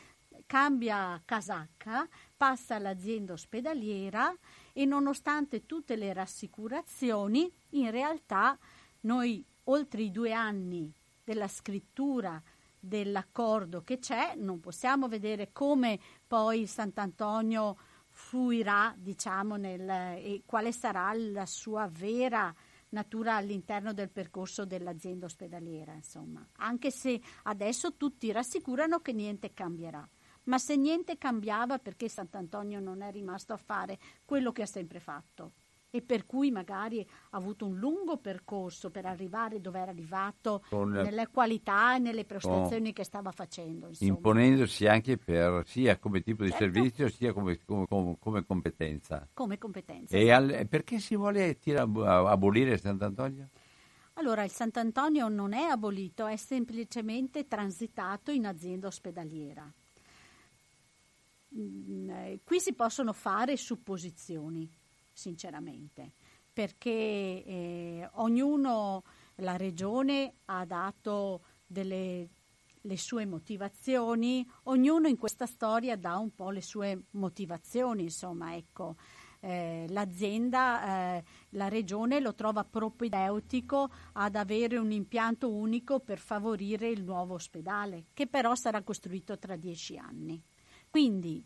[0.46, 4.35] cambia casacca, passa all'azienda ospedaliera
[4.72, 8.56] e nonostante tutte le rassicurazioni, in realtà
[9.00, 12.40] noi oltre i due anni della scrittura
[12.78, 17.76] dell'accordo che c'è, non possiamo vedere come poi Sant'Antonio
[18.09, 22.54] fluirà, diciamo, nel, e quale sarà la sua vera
[22.90, 26.46] natura all'interno del percorso dell'azienda ospedaliera, insomma.
[26.59, 30.09] Anche se adesso tutti rassicurano che niente cambierà.
[30.46, 35.00] Ma se niente cambiava, perché Sant'Antonio non è rimasto a fare quello che ha sempre
[35.00, 35.52] fatto?
[35.96, 40.90] e per cui magari ha avuto un lungo percorso per arrivare dove era arrivato con,
[40.90, 43.88] nelle qualità e nelle prestazioni che stava facendo.
[43.88, 44.11] Insomma.
[44.11, 46.64] Imponendosi anche per, sia come tipo di certo.
[46.64, 49.26] servizio sia come, come, come, come, competenza.
[49.32, 50.16] Come competenza.
[50.16, 53.48] E al, perché si vuole tira, abolire Sant'Antonio?
[54.14, 59.70] Allora, il Sant'Antonio non è abolito, è semplicemente transitato in azienda ospedaliera.
[61.58, 64.70] Mm, eh, qui si possono fare supposizioni
[65.12, 66.12] sinceramente,
[66.52, 69.04] perché eh, ognuno,
[69.36, 72.28] la regione ha dato delle
[72.86, 78.96] le sue motivazioni, ognuno in questa storia dà un po' le sue motivazioni, insomma, ecco.
[79.40, 86.88] Eh, l'azienda, eh, la regione lo trova propedeutico ad avere un impianto unico per favorire
[86.88, 90.42] il nuovo ospedale, che però sarà costruito tra dieci anni.
[90.96, 91.44] Quindi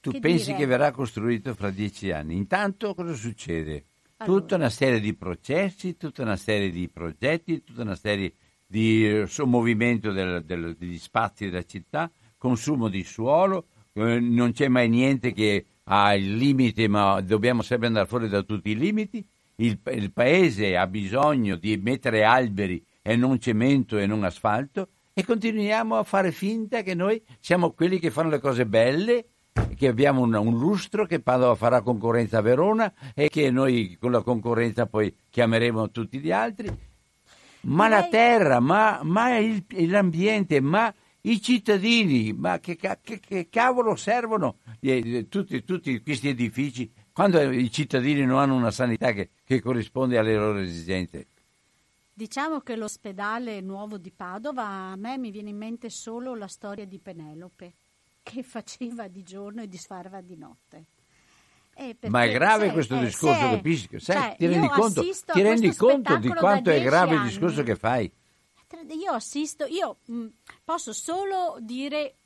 [0.00, 0.58] tu che pensi dire?
[0.58, 2.34] che verrà costruito fra dieci anni.
[2.34, 3.84] Intanto cosa succede?
[4.16, 4.40] Allora.
[4.40, 8.32] Tutta una serie di processi, tutta una serie di progetti, tutta una serie
[8.66, 14.66] di eh, movimento del, del, degli spazi della città, consumo di suolo, eh, non c'è
[14.66, 19.24] mai niente che ha il limite, ma dobbiamo sempre andare fuori da tutti i limiti.
[19.54, 25.24] Il, il paese ha bisogno di mettere alberi e non cemento e non asfalto e
[25.24, 29.26] continuiamo a fare finta che noi siamo quelli che fanno le cose belle
[29.76, 34.10] che abbiamo un, un, lustro che Padova farà concorrenza a Verona e che noi con
[34.10, 36.70] la concorrenza poi chiameremo tutti gli altri.
[37.64, 43.94] Ma la terra, ma, ma il, l'ambiente, ma i cittadini, ma che, che, che cavolo
[43.94, 49.60] servono eh, tutti, tutti, questi edifici quando i cittadini non hanno una sanità che, che
[49.60, 51.26] corrisponde alle loro esigenze?
[52.22, 56.86] Diciamo che l'ospedale nuovo di Padova a me mi viene in mente solo la storia
[56.86, 57.74] di Penelope
[58.22, 60.86] che faceva di giorno e disfarva di notte.
[62.06, 63.88] Ma è grave se, questo eh, discorso, capisci?
[63.98, 67.26] Cioè, ti rendi conto, ti rendi conto di quanto è grave anni.
[67.26, 68.08] il discorso che fai?
[68.90, 70.26] Io assisto, io mh, mm,
[70.62, 72.18] posso solo dire,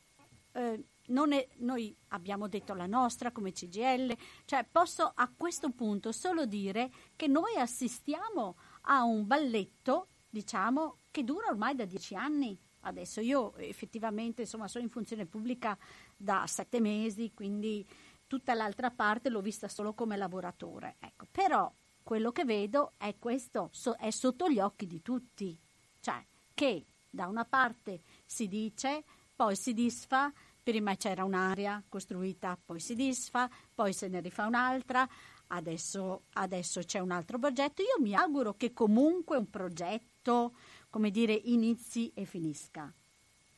[0.52, 6.44] eh, è, noi abbiamo detto la nostra come CGL, cioè posso a questo punto solo
[6.44, 8.56] dire che noi assistiamo
[8.88, 14.84] a un balletto, diciamo, che dura ormai da dieci anni Adesso io effettivamente insomma, sono
[14.84, 15.76] in funzione pubblica
[16.16, 17.86] da sette mesi, quindi
[18.26, 20.96] tutta l'altra parte l'ho vista solo come lavoratore.
[21.00, 21.72] Ecco, però
[22.02, 25.58] quello che vedo è questo, so, è sotto gli occhi di tutti,
[25.98, 29.02] cioè che da una parte si dice,
[29.34, 35.08] poi si disfa, prima c'era un'area costruita, poi si disfa, poi se ne rifà un'altra,
[35.48, 37.82] adesso, adesso c'è un altro progetto.
[37.82, 40.52] Io mi auguro che comunque un progetto
[40.96, 42.90] come dire, inizi e finisca,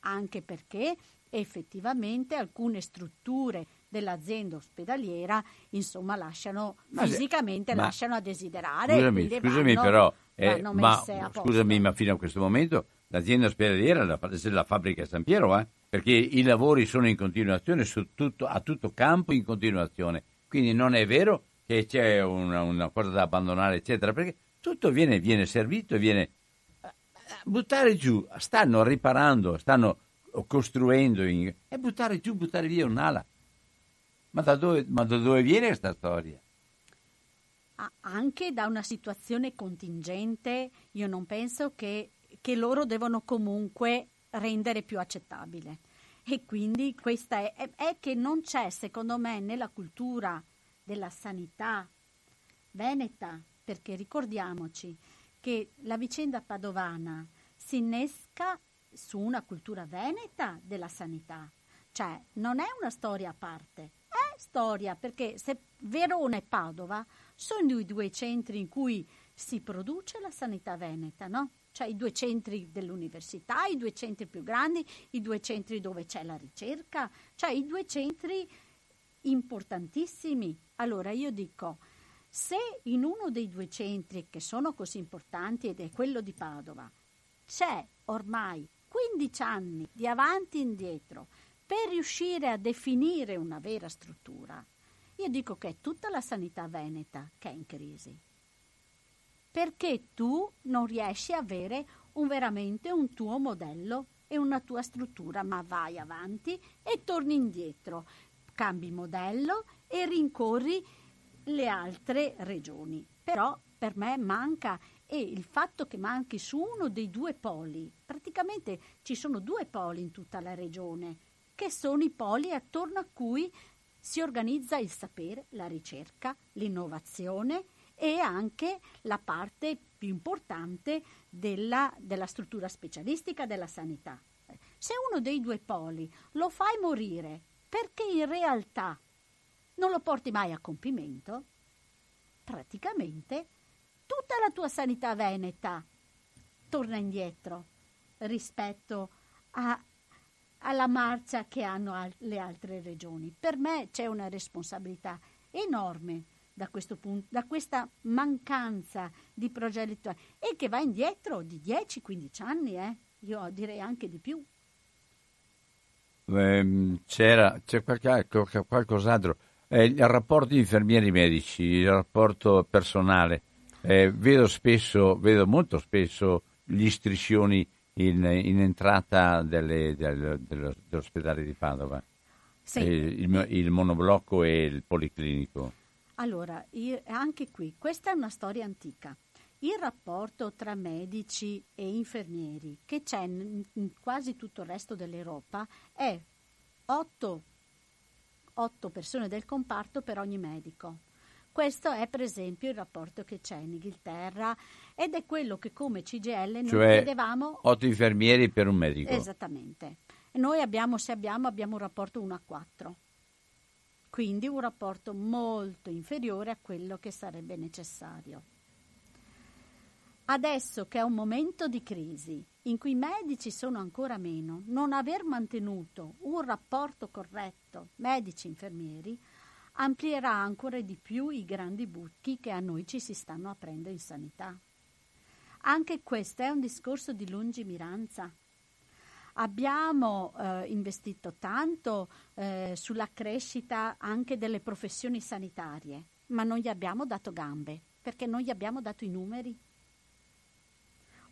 [0.01, 0.97] anche perché
[1.31, 9.75] effettivamente alcune strutture dell'azienda ospedaliera insomma lasciano ma fisicamente ma, lasciano a desiderare scusami, scusami
[9.75, 14.19] vanno, però eh, ma, scusami ma fino a questo momento l'azienda ospedaliera è la,
[14.51, 15.67] la fabbrica San Piero eh?
[15.87, 21.07] perché i lavori sono in continuazione tutto, a tutto campo in continuazione quindi non è
[21.07, 25.99] vero che c'è una, una cosa da abbandonare eccetera perché tutto viene, viene servito e
[25.99, 26.31] viene
[27.45, 29.99] buttare giù, stanno riparando, stanno
[30.47, 31.53] costruendo in...
[31.69, 33.23] e buttare giù, buttare via un'ala.
[34.31, 36.41] Ma da dove, ma da dove viene questa storia?
[38.01, 42.09] Anche da una situazione contingente, io non penso che,
[42.41, 45.77] che loro devono comunque rendere più accettabile.
[46.25, 50.43] E quindi questa è, è, è che non c'è, secondo me, nella cultura
[50.89, 51.87] della sanità
[52.71, 54.97] veneta, perché ricordiamoci
[55.39, 58.59] che la vicenda padovana si innesca
[58.91, 61.47] su una cultura veneta della sanità.
[61.93, 67.79] Cioè, non è una storia a parte, è storia perché se Verona e Padova sono
[67.79, 71.51] i due centri in cui si produce la sanità veneta, no?
[71.71, 76.23] Cioè i due centri dell'università, i due centri più grandi, i due centri dove c'è
[76.25, 78.49] la ricerca, cioè i due centri
[79.23, 80.57] importantissimi.
[80.77, 81.79] Allora io dico,
[82.29, 86.91] se in uno dei due centri che sono così importanti ed è quello di Padova,
[87.45, 91.29] c'è ormai 15 anni di avanti e indietro
[91.67, 94.65] per riuscire a definire una vera struttura,
[95.17, 98.19] io dico che è tutta la sanità veneta che è in crisi.
[99.51, 105.43] perché tu non riesci a avere un, veramente un tuo modello e una tua struttura,
[105.43, 108.07] ma vai avanti e torni indietro,
[108.59, 110.85] cambi modello e rincorri
[111.45, 113.07] le altre regioni.
[113.23, 118.81] Però per me manca e il fatto che manchi su uno dei due poli, praticamente
[119.03, 121.19] ci sono due poli in tutta la regione,
[121.55, 123.49] che sono i poli attorno a cui
[123.97, 132.27] si organizza il sapere, la ricerca, l'innovazione e anche la parte più importante della, della
[132.27, 134.21] struttura specialistica della sanità.
[134.79, 138.99] Se uno dei due poli lo fai morire perché in realtà
[139.75, 141.45] non lo porti mai a compimento,
[142.43, 143.47] praticamente
[144.07, 145.85] tutta la tua sanità veneta
[146.69, 147.67] torna indietro
[148.19, 149.11] rispetto
[149.53, 149.81] a,
[150.59, 153.35] alla marcia che hanno al, le altre regioni.
[153.39, 155.19] Per me c'è una responsabilità
[155.51, 162.77] enorme da, punto, da questa mancanza di progettualità e che va indietro di 10-15 anni,
[162.77, 162.97] eh?
[163.21, 164.45] io direi anche di più.
[166.31, 168.27] Eh, c'era, c'è qualche,
[168.67, 169.37] qualcos'altro.
[169.69, 173.43] Eh, il rapporto infermieri-medici, il rapporto personale.
[173.81, 181.55] Eh, vedo spesso, vedo molto spesso gli striscioni in, in entrata delle, delle, dell'ospedale di
[181.55, 182.03] Padova.
[182.63, 182.81] Sì.
[182.81, 185.73] Il, il, monoblocco e il policlinico.
[186.17, 189.17] Allora, io, anche qui, questa è una storia antica.
[189.61, 196.17] Il rapporto tra medici e infermieri che c'è in, quasi tutto il resto dell'Europa è
[196.85, 197.43] 8,
[198.55, 200.99] 8 persone del comparto per ogni medico.
[201.51, 204.57] Questo è per esempio il rapporto che c'è in Inghilterra
[204.95, 207.59] ed è quello che come CGL noi cioè chiedevamo...
[207.63, 209.11] 8 infermieri per un medico.
[209.11, 209.97] Esattamente.
[210.31, 212.97] E noi abbiamo, se abbiamo, abbiamo un rapporto 1 a 4
[214.11, 218.43] quindi un rapporto molto inferiore a quello che sarebbe necessario.
[220.31, 224.93] Adesso che è un momento di crisi in cui i medici sono ancora meno, non
[224.93, 229.19] aver mantenuto un rapporto corretto medici-infermieri
[229.81, 233.99] amplierà ancora di più i grandi buchi che a noi ci si stanno aprendo in
[233.99, 234.55] sanità.
[235.63, 238.31] Anche questo è un discorso di lungimiranza.
[239.35, 247.07] Abbiamo eh, investito tanto eh, sulla crescita anche delle professioni sanitarie, ma non gli abbiamo
[247.07, 249.59] dato gambe, perché non gli abbiamo dato i numeri.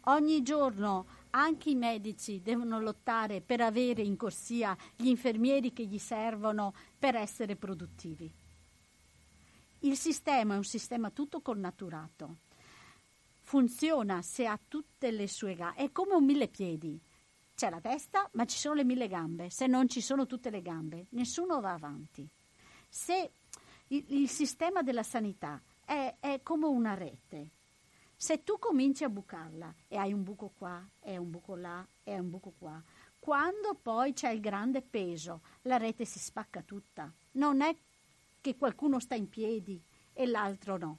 [0.09, 5.99] Ogni giorno anche i medici devono lottare per avere in corsia gli infermieri che gli
[5.99, 8.31] servono per essere produttivi.
[9.81, 12.37] Il sistema è un sistema tutto connaturato.
[13.43, 17.01] Funziona se ha tutte le sue gambe, è come un mille piedi
[17.57, 19.49] c'è la testa, ma ci sono le mille gambe.
[19.49, 22.29] Se non ci sono tutte le gambe, nessuno va avanti.
[22.87, 23.31] Se
[23.89, 27.51] il, il sistema della sanità è, è come una rete,
[28.17, 32.19] se tu cominci a bucarla e hai un buco qua, e un buco là, e
[32.19, 32.83] un buco qua,
[33.19, 37.13] quando poi c'è il grande peso, la rete si spacca tutta.
[37.33, 37.77] Non è
[38.41, 40.99] che qualcuno sta in piedi e l'altro no.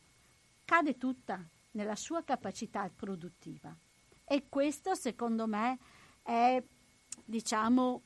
[0.65, 3.75] Cade tutta nella sua capacità produttiva.
[4.25, 5.79] E questo, secondo me,
[6.21, 6.61] è,
[7.23, 8.01] diciamo,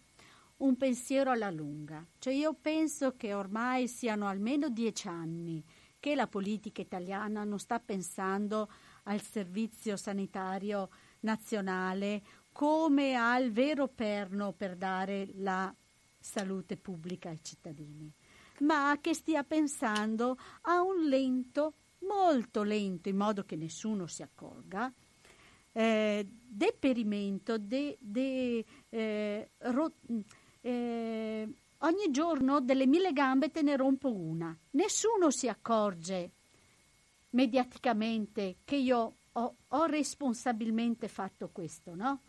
[0.57, 2.05] un pensiero alla lunga.
[2.19, 5.63] Cioè io penso che ormai siano almeno dieci anni
[5.99, 8.69] che la politica italiana non sta pensando
[9.03, 10.89] al servizio sanitario
[11.21, 15.73] nazionale come al vero perno per dare la
[16.19, 18.11] salute pubblica ai cittadini,
[18.59, 24.93] ma che stia pensando a un lento, molto lento, in modo che nessuno si accorga,
[25.71, 29.93] eh, deperimento, de, de, eh, ro,
[30.61, 34.55] eh, ogni giorno delle mille gambe te ne rompo una.
[34.71, 36.31] Nessuno si accorge
[37.31, 42.21] mediaticamente che io ho, ho responsabilmente fatto questo, no?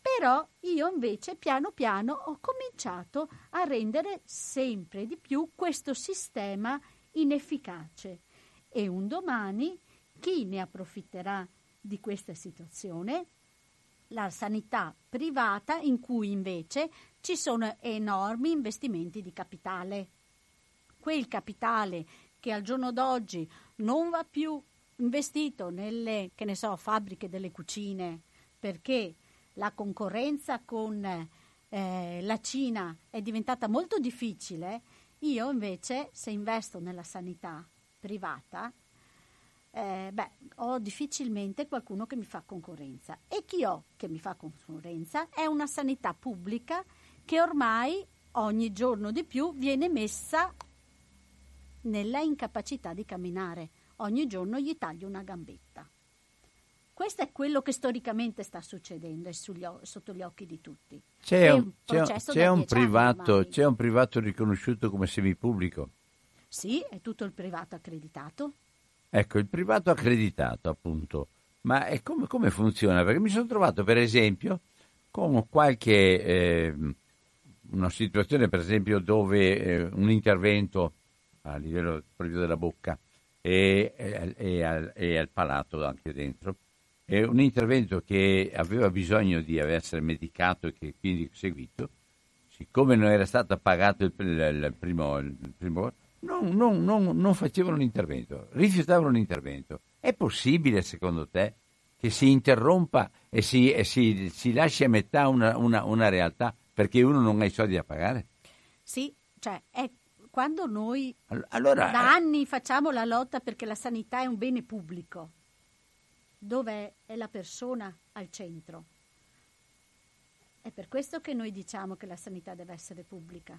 [0.00, 6.78] Però io invece piano piano ho cominciato a rendere sempre di più questo sistema
[7.12, 8.20] inefficace
[8.68, 9.78] e un domani
[10.20, 11.48] chi ne approfitterà
[11.80, 13.28] di questa situazione
[14.08, 16.90] la sanità privata in cui invece
[17.20, 20.08] ci sono enormi investimenti di capitale.
[20.98, 22.06] Quel capitale
[22.38, 24.62] che al giorno d'oggi non va più
[24.96, 28.22] investito nelle, so, fabbriche delle cucine,
[28.58, 29.14] perché
[29.54, 31.04] la concorrenza con
[31.68, 34.82] eh, la Cina è diventata molto difficile,
[35.20, 37.66] io invece se investo nella sanità
[37.98, 38.72] privata
[39.74, 43.18] eh, beh, ho difficilmente qualcuno che mi fa concorrenza.
[43.26, 46.84] E chi ho che mi fa concorrenza è una sanità pubblica
[47.24, 50.54] che ormai ogni giorno di più viene messa
[51.84, 53.70] nella incapacità di camminare.
[53.96, 55.88] Ogni giorno gli taglio una gambetta.
[56.92, 61.02] Questo è quello che storicamente sta succedendo e sotto gli occhi di tutti.
[61.20, 65.90] C'è, un, c'è, c'è, un privato, c'è un privato riconosciuto come semipubblico?
[66.46, 68.52] Sì, è tutto il privato accreditato.
[69.10, 71.28] Ecco, il privato accreditato, appunto.
[71.62, 73.02] Ma come, come, funziona?
[73.02, 74.60] Perché mi sono trovato, per esempio,
[75.10, 76.22] con qualche...
[76.22, 76.74] Eh,
[77.70, 80.92] una situazione, per esempio, dove eh, un intervento
[81.44, 82.98] a livello proprio della bocca
[83.40, 86.56] e, e, e, al, e al palato anche dentro,
[87.04, 91.90] è un intervento che aveva bisogno di essere medicato e che quindi seguito,
[92.48, 97.76] siccome non era stato pagato il, il, primo, il primo non, non, non, non, facevano
[97.76, 99.82] l'intervento, rifiutavano l'intervento.
[100.00, 101.54] È possibile, secondo te,
[101.98, 106.54] che si interrompa e si, e si, si lasci a metà una, una, una, realtà
[106.72, 108.28] perché uno non ha i soldi da pagare?
[108.82, 109.90] Sì, cioè è
[110.34, 111.14] quando noi
[111.50, 115.30] allora, da eh, anni facciamo la lotta perché la sanità è un bene pubblico
[116.36, 118.82] dove è la persona al centro.
[120.60, 123.56] È per questo che noi diciamo che la sanità deve essere pubblica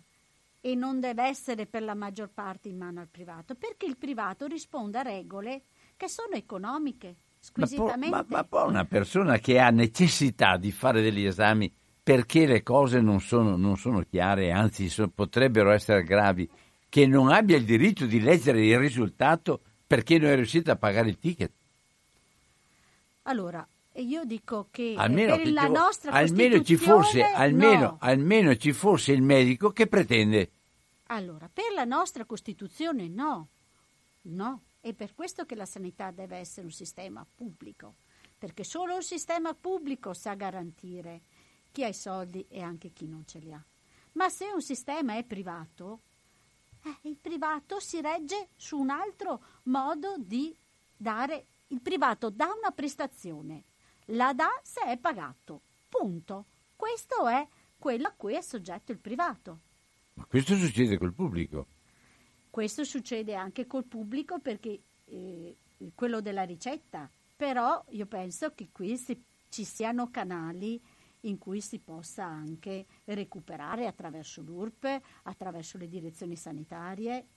[0.59, 4.45] e non deve essere per la maggior parte in mano al privato, perché il privato
[4.45, 5.61] risponde a regole
[5.95, 8.09] che sono economiche, squisitamente.
[8.09, 11.73] Ma, ma, ma poi una persona che ha necessità di fare degli esami
[12.05, 16.47] perché le cose non sono, non sono chiare, anzi so, potrebbero essere gravi,
[16.95, 21.09] che non abbia il diritto di leggere il risultato perché non è riuscita a pagare
[21.09, 21.51] il ticket.
[23.23, 27.97] Allora, io dico che almeno per la nostra almeno ci fosse almeno, no.
[27.99, 30.51] almeno ci fosse il medico che pretende.
[31.07, 33.49] Allora, per la nostra Costituzione no.
[34.27, 37.95] No, è per questo che la sanità deve essere un sistema pubblico,
[38.37, 41.23] perché solo un sistema pubblico sa garantire
[41.73, 43.61] chi ha i soldi e anche chi non ce li ha.
[44.13, 45.99] Ma se un sistema è privato,
[46.85, 50.55] eh, il privato si regge su un altro modo di
[50.95, 53.63] dare il privato dà una prestazione,
[54.09, 55.61] la dà se è pagato.
[55.89, 56.45] Punto.
[56.75, 59.61] Questo è quello a cui è soggetto il privato.
[60.13, 61.67] Ma questo succede col pubblico.
[62.49, 65.57] Questo succede anche col pubblico perché eh,
[65.95, 67.09] quello della ricetta.
[67.35, 70.81] Però io penso che qui si, ci siano canali
[71.27, 77.27] in cui si possa anche recuperare attraverso l'URP, attraverso le direzioni sanitarie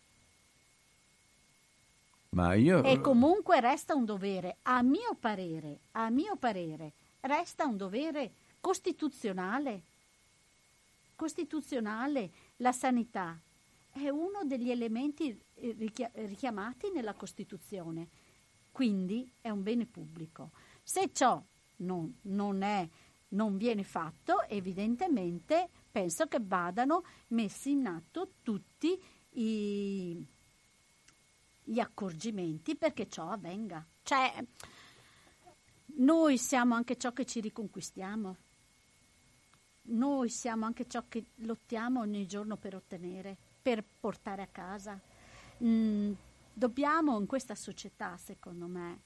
[2.31, 2.83] ma io...
[2.83, 9.83] E comunque resta un dovere, a mio parere, a mio parere, resta un dovere costituzionale.
[11.17, 13.41] Costituzionale, la sanità
[13.91, 18.09] è uno degli elementi richiamati nella Costituzione,
[18.71, 20.51] quindi è un bene pubblico.
[20.83, 21.43] Se ciò
[21.77, 22.89] non, non, è,
[23.31, 29.01] non viene fatto, evidentemente penso che vadano messi in atto tutti
[29.33, 30.27] i
[31.69, 33.87] gli accorgimenti perché ciò avvenga.
[34.03, 34.43] Cioè,
[35.97, 38.37] noi siamo anche ciò che ci riconquistiamo.
[39.91, 44.99] Noi siamo anche ciò che lottiamo ogni giorno per ottenere, per portare a casa.
[45.63, 46.13] Mm,
[46.55, 49.01] dobbiamo in questa società, secondo me,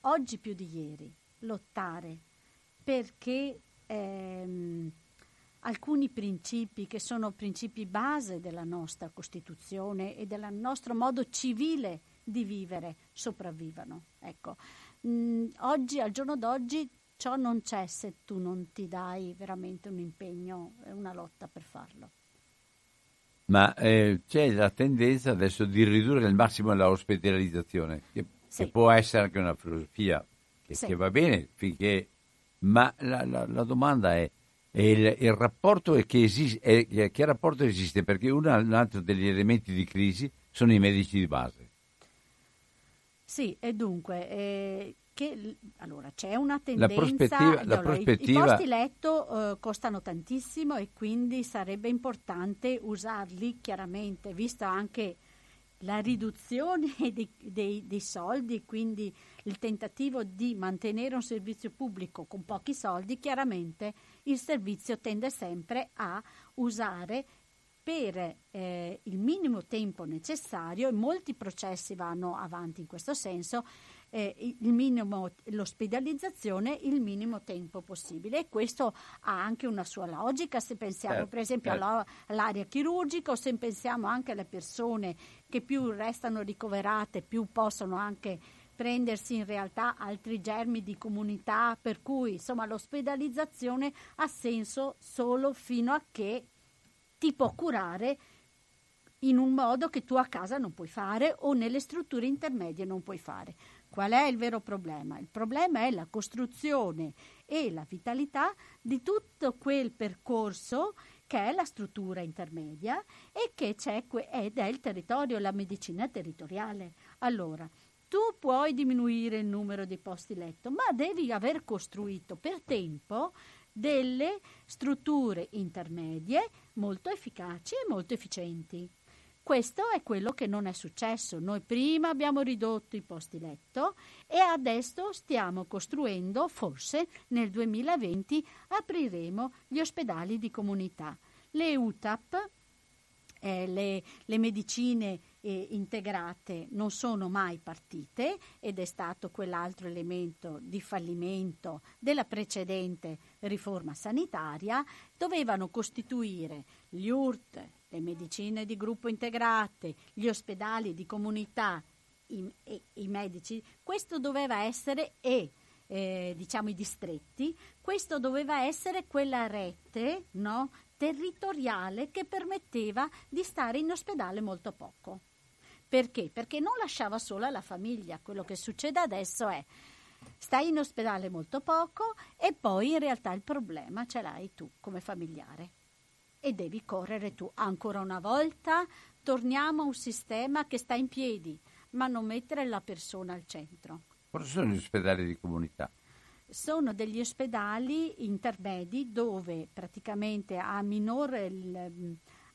[0.00, 2.18] oggi più di ieri, lottare
[2.86, 4.88] perché ehm,
[5.60, 12.44] alcuni principi che sono principi base della nostra Costituzione e del nostro modo civile di
[12.44, 14.04] vivere sopravvivano.
[14.20, 14.54] Ecco.
[15.04, 19.98] Mm, oggi, al giorno d'oggi, ciò non c'è se tu non ti dai veramente un
[19.98, 22.10] impegno e una lotta per farlo.
[23.46, 28.62] Ma eh, c'è la tendenza adesso di ridurre al massimo la ospedalizzazione, che, sì.
[28.62, 30.24] che può essere anche una filosofia
[30.62, 30.86] che, sì.
[30.86, 32.10] che va bene finché...
[32.60, 34.30] Ma la, la, la domanda è,
[34.72, 38.02] il, il, rapporto è che, esiste, è, che rapporto esiste?
[38.02, 41.70] Perché uno, un altro degli elementi di crisi sono i medici di base.
[43.24, 46.94] Sì, e dunque, eh, che, allora, c'è una tendenza...
[46.94, 48.40] La prospettiva, la prospettiva...
[48.40, 55.16] I, I, posti letto eh, costano tantissimo e quindi sarebbe importante usarli chiaramente, vista anche
[55.80, 59.14] la riduzione dei, dei, dei soldi, quindi
[59.46, 63.94] il tentativo di mantenere un servizio pubblico con pochi soldi, chiaramente
[64.24, 66.22] il servizio tende sempre a
[66.54, 67.24] usare
[67.82, 73.64] per eh, il minimo tempo necessario, e molti processi vanno avanti in questo senso,
[74.10, 80.76] eh, minimo, l'ospedalizzazione il minimo tempo possibile e questo ha anche una sua logica se
[80.76, 82.04] pensiamo eh, per esempio eh.
[82.26, 85.16] all'area chirurgica o se pensiamo anche alle persone
[85.48, 88.38] che più restano ricoverate più possono anche
[88.76, 95.92] prendersi in realtà altri germi di comunità, per cui insomma l'ospedalizzazione ha senso solo fino
[95.92, 96.46] a che
[97.18, 98.18] ti può curare
[99.20, 103.02] in un modo che tu a casa non puoi fare o nelle strutture intermedie non
[103.02, 103.54] puoi fare.
[103.88, 105.18] Qual è il vero problema?
[105.18, 107.14] Il problema è la costruzione
[107.46, 110.94] e la vitalità di tutto quel percorso
[111.26, 113.02] che è la struttura intermedia
[113.32, 116.92] e che c'è ed è il territorio, la medicina territoriale.
[117.18, 117.68] Allora,
[118.08, 123.32] tu puoi diminuire il numero di posti letto, ma devi aver costruito per tempo
[123.72, 128.88] delle strutture intermedie molto efficaci e molto efficienti.
[129.42, 131.38] Questo è quello che non è successo.
[131.38, 133.94] Noi prima abbiamo ridotto i posti letto
[134.26, 141.16] e adesso stiamo costruendo, forse nel 2020 apriremo gli ospedali di comunità.
[141.50, 142.50] Le UTAP,
[143.40, 150.58] eh, le, le medicine eh, integrate non sono mai partite ed è stato quell'altro elemento
[150.60, 154.84] di fallimento della precedente riforma sanitaria,
[155.16, 161.80] dovevano costituire gli URT, le medicine di gruppo integrate, gli ospedali di comunità,
[162.28, 165.52] i, i, i medici, questo doveva essere e
[165.86, 173.78] eh, diciamo i distretti, questo doveva essere quella rete no, territoriale che permetteva di stare
[173.78, 175.20] in ospedale molto poco.
[175.88, 176.30] Perché?
[176.32, 178.18] Perché non lasciava sola la famiglia.
[178.20, 179.64] Quello che succede adesso è
[180.38, 185.00] stai in ospedale molto poco e poi in realtà il problema ce l'hai tu come
[185.00, 185.70] familiare
[186.40, 187.50] e devi correre tu.
[187.54, 188.86] Ancora una volta
[189.22, 191.58] torniamo a un sistema che sta in piedi,
[191.90, 194.02] ma non mettere la persona al centro.
[194.30, 195.90] Cosa sono gli ospedali di comunità?
[196.48, 201.30] Sono degli ospedali intermedi dove praticamente a minor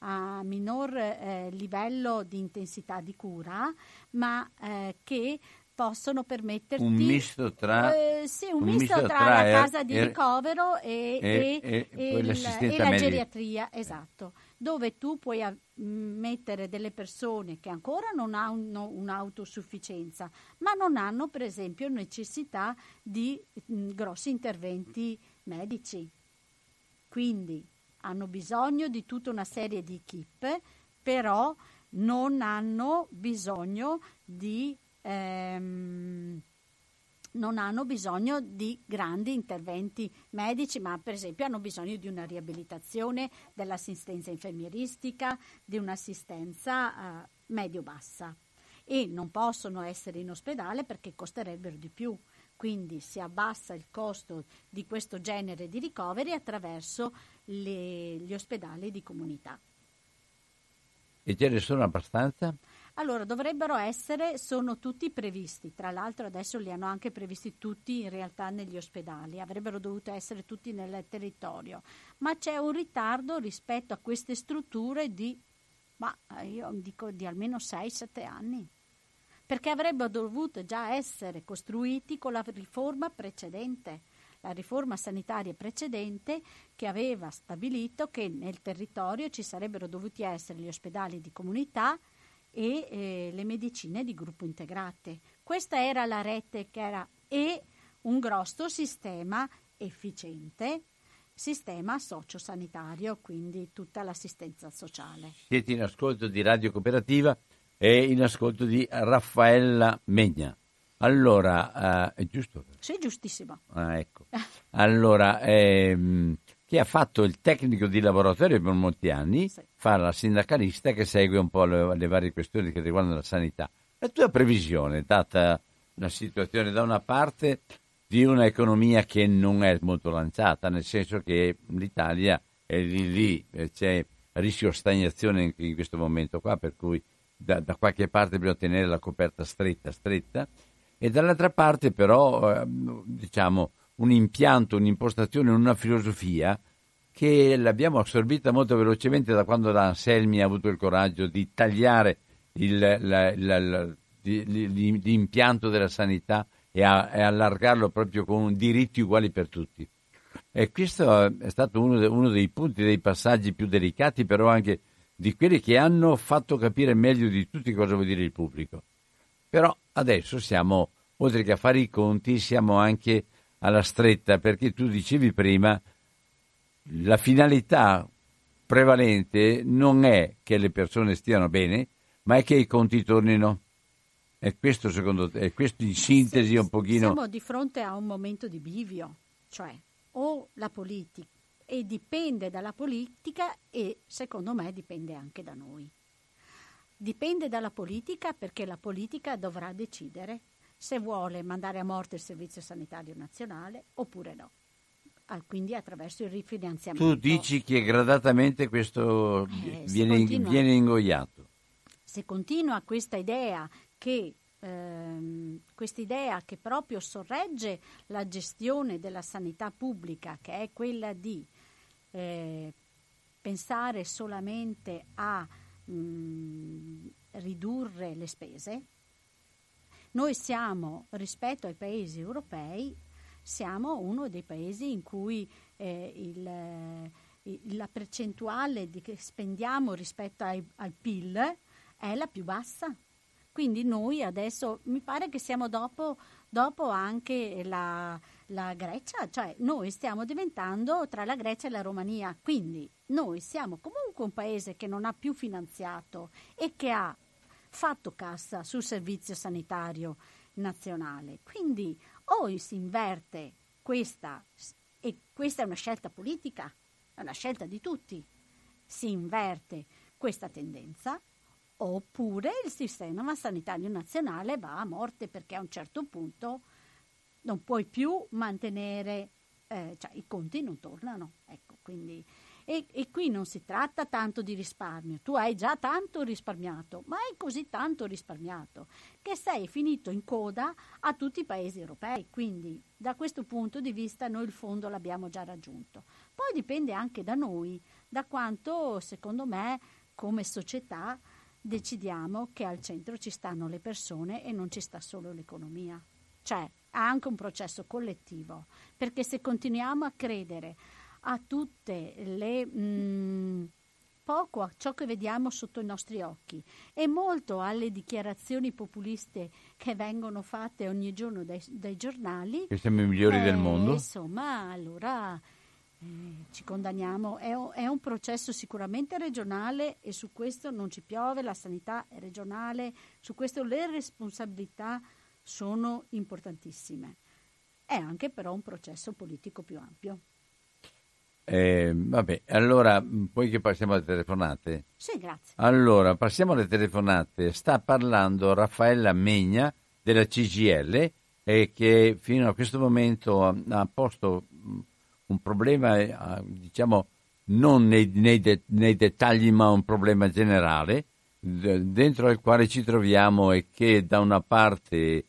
[0.04, 3.74] a minor eh, livello di intensità di cura,
[4.12, 5.40] ma eh, che
[5.74, 9.84] possono permetterti un misto tra, eh, sì, un, un misto, misto tra, tra, la casa
[9.84, 15.56] di ricovero e, e, e, e, il, e la geriatria, esatto, dove tu puoi a,
[15.74, 20.30] mettere delle persone che ancora non hanno un'autosufficienza,
[20.60, 26.08] ma non hanno per esempio necessità di mh, grossi interventi medici.
[27.08, 27.66] Quindi
[28.02, 30.62] hanno bisogno di tutta una serie di equip,
[31.02, 31.56] però
[31.92, 36.42] non hanno bisogno di, ehm,
[37.40, 44.30] hanno bisogno di grandi interventi medici, ma per esempio hanno bisogno di una riabilitazione, dell'assistenza
[44.30, 48.36] infermieristica, di un'assistenza eh, medio-bassa.
[48.84, 52.18] E non possono essere in ospedale perché costerebbero di più
[52.62, 57.12] quindi si abbassa il costo di questo genere di ricoveri attraverso
[57.46, 59.60] le, gli ospedali di comunità.
[61.24, 62.54] E ce ne sono abbastanza?
[62.96, 68.10] Allora, dovrebbero essere, sono tutti previsti, tra l'altro adesso li hanno anche previsti tutti in
[68.10, 71.82] realtà negli ospedali, avrebbero dovuto essere tutti nel territorio,
[72.20, 75.36] ma c'è un ritardo rispetto a queste strutture di,
[75.96, 78.70] ma io dico di almeno 6-7 anni
[79.52, 84.00] perché avrebbero dovuto già essere costruiti con la riforma precedente,
[84.40, 86.42] la riforma sanitaria precedente
[86.74, 92.00] che aveva stabilito che nel territorio ci sarebbero dovuti essere gli ospedali di comunità
[92.50, 95.20] e eh, le medicine di gruppo integrate.
[95.44, 97.62] Questa era la rete che era e
[98.04, 99.46] un grosso sistema
[99.76, 100.84] efficiente
[101.34, 105.34] sistema sociosanitario, quindi tutta l'assistenza sociale.
[105.48, 107.36] Siete in ascolto di Radio Cooperativa
[107.84, 110.56] e in ascolto di Raffaella Megna.
[110.98, 112.66] Allora, eh, è giusto?
[112.78, 113.62] Sì, giustissimo.
[113.70, 114.28] Ah, ecco.
[114.74, 119.64] Allora, ehm, che ha fatto il tecnico di laboratorio per molti anni, sì.
[119.74, 123.68] fa la sindacalista che segue un po' le, le, varie questioni che riguardano la sanità.
[123.98, 125.60] La tua previsione, data
[125.96, 127.62] la situazione da una parte
[128.06, 134.06] di un'economia che non è molto lanciata, nel senso che l'Italia è lì lì, c'è
[134.34, 137.02] rischio stagnazione in questo momento qua, per cui
[137.44, 140.48] da, da, qualche parte bisogna tenere la coperta stretta, stretta,
[140.98, 146.60] e dall'altra parte però eh, diciamo un impianto, un'impostazione, una filosofia
[147.12, 152.18] che l'abbiamo assorbita molto velocemente da quando Anselmi ha avuto il coraggio di tagliare
[152.54, 159.32] il, la, la, la, l'impianto della sanità e, a, e, allargarlo proprio con diritti uguali
[159.32, 159.88] per tutti.
[160.52, 164.80] E questo è stato uno, de, uno dei punti, dei passaggi più delicati, però anche
[165.22, 168.82] di quelli che hanno fatto capire meglio di tutti cosa vuol dire il pubblico.
[169.48, 173.26] Però adesso siamo, oltre che a fare i conti, siamo anche
[173.60, 175.80] alla stretta, perché tu dicevi prima,
[176.94, 178.10] la finalità
[178.66, 181.88] prevalente non è che le persone stiano bene,
[182.24, 183.60] ma è che i conti tornino.
[184.40, 187.12] E questo secondo te, è questo in sintesi un pochino...
[187.12, 189.18] Siamo di fronte a un momento di bivio,
[189.50, 189.72] cioè
[190.14, 191.41] o la politica
[191.72, 195.90] e dipende dalla politica e secondo me dipende anche da noi.
[196.98, 200.42] Dipende dalla politica perché la politica dovrà decidere
[200.76, 204.52] se vuole mandare a morte il Servizio Sanitario Nazionale oppure no.
[205.48, 207.14] Quindi attraverso il rifinanziamento.
[207.14, 210.50] Tu dici che gradatamente questo Eh, viene, continua.
[210.50, 211.48] viene ingoiato.
[212.04, 213.66] Se continua questa idea
[213.98, 221.48] che ehm, quest'idea che proprio sorregge la gestione della sanità pubblica, che è quella di
[222.12, 222.74] eh,
[223.42, 225.48] pensare solamente a
[225.86, 228.82] mh, ridurre le spese,
[230.12, 232.96] noi siamo, rispetto ai paesi europei,
[233.42, 237.12] siamo uno dei paesi in cui eh, il, eh,
[237.44, 241.58] il- la percentuale che spendiamo rispetto ai- al PIL
[241.98, 242.94] è la più bassa.
[243.52, 246.18] Quindi noi adesso mi pare che siamo dopo,
[246.50, 248.20] dopo anche la,
[248.52, 252.38] la Grecia, cioè noi stiamo diventando tra la Grecia e la Romania.
[252.40, 257.16] Quindi noi siamo comunque un paese che non ha più finanziato e che ha
[257.70, 260.18] fatto cassa sul servizio sanitario
[260.56, 261.40] nazionale.
[261.44, 264.44] Quindi o si inverte questa,
[265.00, 266.74] e questa è una scelta politica,
[267.14, 268.24] è una scelta di tutti,
[268.86, 269.86] si inverte
[270.18, 271.20] questa tendenza
[271.78, 276.62] oppure il sistema sanitario nazionale va a morte perché a un certo punto
[277.42, 279.32] non puoi più mantenere,
[279.68, 281.34] eh, cioè i conti non tornano.
[281.46, 282.24] Ecco, quindi,
[282.66, 287.18] e, e qui non si tratta tanto di risparmio, tu hai già tanto risparmiato, ma
[287.18, 288.88] hai così tanto risparmiato
[289.22, 293.92] che sei finito in coda a tutti i paesi europei, quindi da questo punto di
[293.92, 296.04] vista noi il fondo l'abbiamo già raggiunto.
[296.36, 299.80] Poi dipende anche da noi, da quanto secondo me
[300.14, 301.20] come società
[301.60, 306.04] decidiamo che al centro ci stanno le persone e non ci sta solo l'economia.
[306.44, 308.66] Cioè, è anche un processo collettivo,
[308.98, 310.76] perché se continuiamo a credere
[311.22, 313.70] a tutte le mh,
[314.24, 316.64] poco a ciò che vediamo sotto i nostri occhi
[316.94, 323.02] e molto alle dichiarazioni populiste che vengono fatte ogni giorno dai, dai giornali, Che siamo
[323.02, 323.94] i migliori eh, del mondo.
[323.94, 325.40] Insomma, allora
[326.00, 327.38] eh, ci condanniamo.
[327.38, 332.06] È, un- è un processo sicuramente regionale e su questo non ci piove, la sanità
[332.08, 335.02] è regionale, su questo le responsabilità
[335.52, 337.18] sono importantissime.
[337.86, 340.20] È anche però un processo politico più ampio.
[341.44, 344.86] Eh, vabbè, allora, mh, poi che passiamo alle telefonate.
[344.96, 345.54] Sì, grazie.
[345.58, 347.52] Allora, passiamo alle telefonate.
[347.52, 351.12] Sta parlando Raffaella Megna della CGL
[351.44, 354.80] e che fino a questo momento ha, ha posto mh,
[355.28, 357.08] un problema, eh, diciamo,
[357.46, 361.06] non nei, nei de- nei dettagli, ma un problema generale,
[361.38, 365.26] d- dentro al quale ci troviamo e che da una parte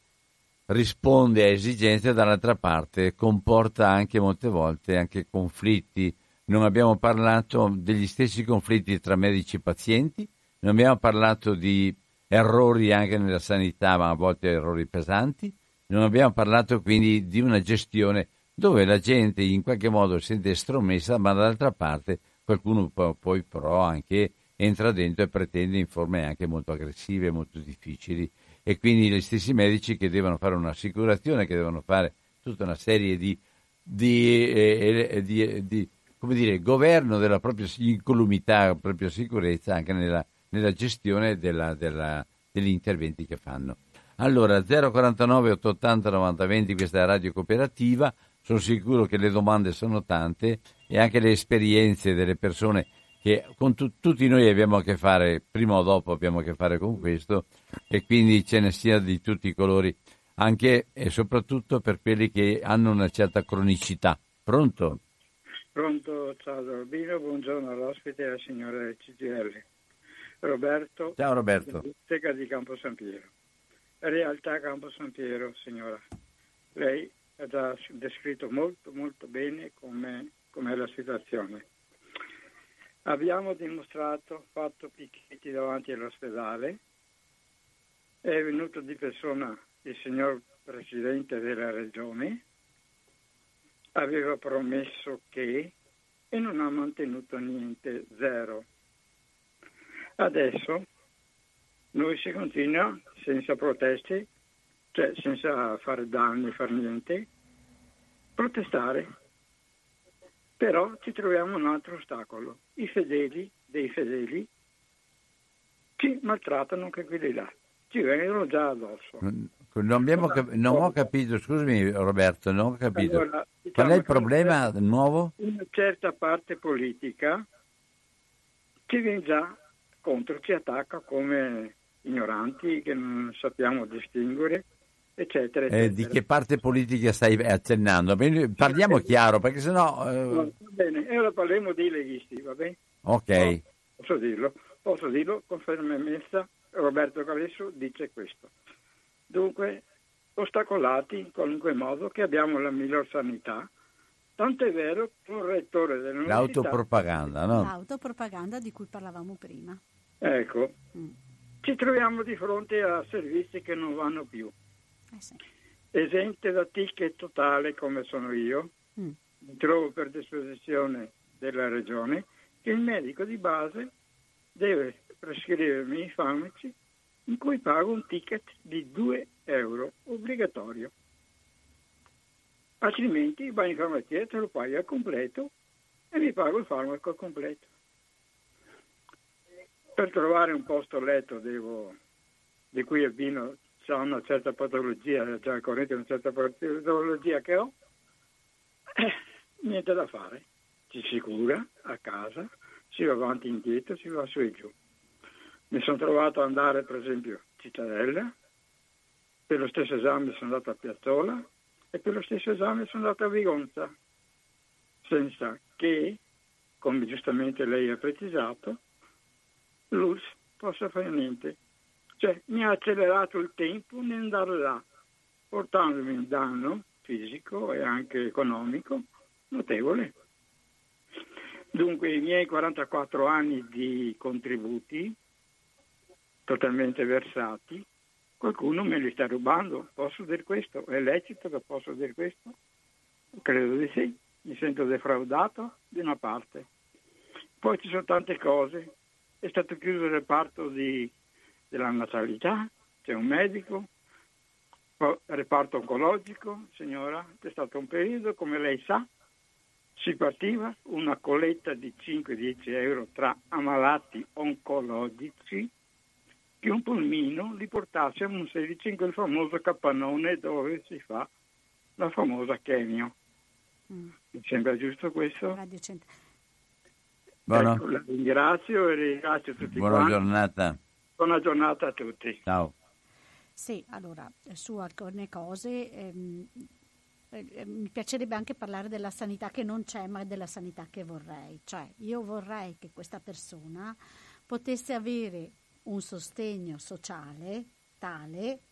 [0.66, 6.14] risponde a esigenze, dall'altra parte comporta anche molte volte anche conflitti.
[6.44, 10.28] Non abbiamo parlato degli stessi conflitti tra medici e pazienti,
[10.60, 11.94] non abbiamo parlato di
[12.26, 15.54] errori anche nella sanità, ma a volte errori pesanti,
[15.86, 20.50] non abbiamo parlato quindi di una gestione dove la gente in qualche modo si sente
[20.50, 26.24] estromessa, ma dall'altra parte qualcuno po- poi però anche entra dentro e pretende in forme
[26.24, 28.30] anche molto aggressive, molto difficili
[28.62, 33.16] e quindi gli stessi medici che devono fare un'assicurazione, che devono fare tutta una serie
[33.16, 33.38] di,
[33.82, 35.88] di, eh, eh, di- di,
[36.18, 42.24] come dire, governo della propria incolumità, la propria sicurezza anche nella, nella gestione della- della-
[42.50, 43.76] degli interventi che fanno.
[44.16, 49.72] Allora, 049 880 90 20, questa è la radio cooperativa, sono sicuro che le domande
[49.72, 52.86] sono tante e anche le esperienze delle persone
[53.22, 56.54] che con tu- tutti noi abbiamo a che fare, prima o dopo abbiamo a che
[56.54, 57.44] fare con questo
[57.88, 59.94] e quindi ce ne sia di tutti i colori,
[60.34, 64.18] anche e soprattutto per quelli che hanno una certa cronicità.
[64.42, 64.98] Pronto?
[65.70, 69.62] Pronto, ciao Albino, buongiorno all'ospite e al signore CGL.
[70.40, 71.78] Roberto, Ciao Roberto.
[71.78, 73.22] Biblioteca di Campo San Piero.
[74.00, 76.00] Realtà Campo San Piero, signora.
[76.72, 81.66] Lei ha già descritto molto molto bene come com'è la situazione.
[83.04, 86.78] Abbiamo dimostrato, fatto picchetti davanti all'ospedale,
[88.20, 92.44] è venuto di persona il signor Presidente della Regione,
[93.92, 95.72] aveva promesso che
[96.28, 98.64] e non ha mantenuto niente, zero.
[100.14, 100.86] Adesso
[101.90, 104.28] noi si continua senza proteste,
[104.92, 107.26] cioè senza fare danni, fare niente,
[108.34, 109.06] protestare.
[110.56, 114.46] Però ci troviamo un altro ostacolo, i fedeli dei fedeli
[115.96, 117.50] ci maltrattano anche quelli là,
[117.88, 119.18] ci vengono già addosso.
[119.20, 123.20] Non, abbiamo cap- non ho capito, scusami Roberto, non ho capito.
[123.20, 125.32] Allora, diciamo Qual è il problema nuovo?
[125.36, 127.44] Una certa parte politica
[128.86, 129.56] ci viene già
[130.00, 134.64] contro ci attacca come ignoranti che non sappiamo distinguere,
[135.14, 135.66] eccetera.
[135.66, 135.84] eccetera.
[135.84, 138.16] Eh, di che parte politica stai accennando?
[138.54, 140.10] Parliamo chiaro, perché sennò...
[140.10, 140.14] Eh...
[140.14, 142.76] No, va bene, e ora parliamo dei leghisti, va bene?
[143.02, 143.28] Ok.
[143.28, 143.60] No,
[143.96, 148.50] posso dirlo, posso dirlo con fermezza, Roberto Calesso dice questo.
[149.26, 149.82] Dunque,
[150.34, 153.68] ostacolati in qualunque modo che abbiamo la miglior sanità,
[154.34, 156.34] tanto è vero che un rettore dell'università...
[156.34, 157.62] L'autopropaganda, no?
[157.62, 159.78] L'autopropaganda di cui parlavamo prima.
[160.18, 161.08] Ecco, mm.
[161.60, 164.50] ci troviamo di fronte a servizi che non vanno più.
[165.14, 165.36] Eh sì.
[165.90, 169.10] Esente da ticket totale come sono io, mm.
[169.38, 172.24] mi trovo per disposizione della regione
[172.62, 173.90] che il medico di base
[174.52, 176.72] deve prescrivermi i farmaci
[177.24, 180.90] in cui pago un ticket di 2 euro obbligatorio.
[182.78, 185.50] Altrimenti vai in farmacia, te lo paghi al completo
[186.08, 187.66] e mi pago il farmaco al completo.
[189.94, 191.94] Per trovare un posto letto devo,
[192.70, 193.12] di cui il
[193.86, 197.72] ha una certa patologia, al corrente una certa patologia che ho,
[198.94, 199.12] eh,
[199.66, 200.44] niente da fare.
[200.88, 202.48] Ci si cura a casa,
[202.90, 204.70] si va avanti e indietro, si va su e giù.
[205.68, 208.32] Mi sono trovato ad andare per esempio a Cittadella,
[209.46, 211.42] per lo stesso esame sono andato a Piazzola
[211.90, 213.94] e per lo stesso esame sono andato a Vigonza,
[215.08, 216.18] senza che,
[216.78, 218.78] come giustamente lei ha precisato,
[219.88, 220.22] l'ULS
[220.56, 221.56] possa fare niente.
[222.22, 224.80] Cioè mi ha accelerato il tempo nell'andare là,
[225.48, 229.00] portandomi un danno fisico e anche economico
[229.48, 230.12] notevole.
[231.68, 235.12] Dunque i miei 44 anni di contributi
[236.44, 237.84] totalmente versati,
[238.36, 239.88] qualcuno me li sta rubando.
[239.92, 240.86] Posso dire questo?
[240.86, 242.54] È lecito che posso dire questo?
[243.42, 244.16] Credo di sì.
[244.42, 246.66] Mi sento defraudato di una parte.
[247.58, 248.94] Poi ci sono tante cose.
[249.40, 251.10] È stato chiuso il reparto di,
[251.72, 252.68] della natalità,
[253.00, 253.86] c'è un medico,
[255.24, 259.04] reparto oncologico, signora, c'è stato un periodo, come lei sa,
[259.94, 265.68] si partiva una colletta di 5-10 euro tra ammalati oncologici
[266.58, 271.26] che un pulmino li portasse a un 16 in quel famoso capannone dove si fa
[271.94, 273.14] la famosa chemio.
[273.92, 274.08] Mm.
[274.30, 275.54] Mi sembra giusto questo?
[277.44, 280.12] Ecco, la ringrazio e ringrazio tutti Buona quanti.
[280.12, 280.78] giornata.
[281.22, 282.40] Buona giornata a tutti.
[282.42, 282.72] Ciao.
[283.54, 286.48] Sì, allora, su alcune cose ehm,
[287.28, 291.60] eh, mi piacerebbe anche parlare della sanità che non c'è, ma della sanità che vorrei.
[291.62, 293.96] Cioè, io vorrei che questa persona
[294.44, 295.52] potesse avere
[295.84, 297.66] un sostegno sociale
[298.00, 298.62] tale,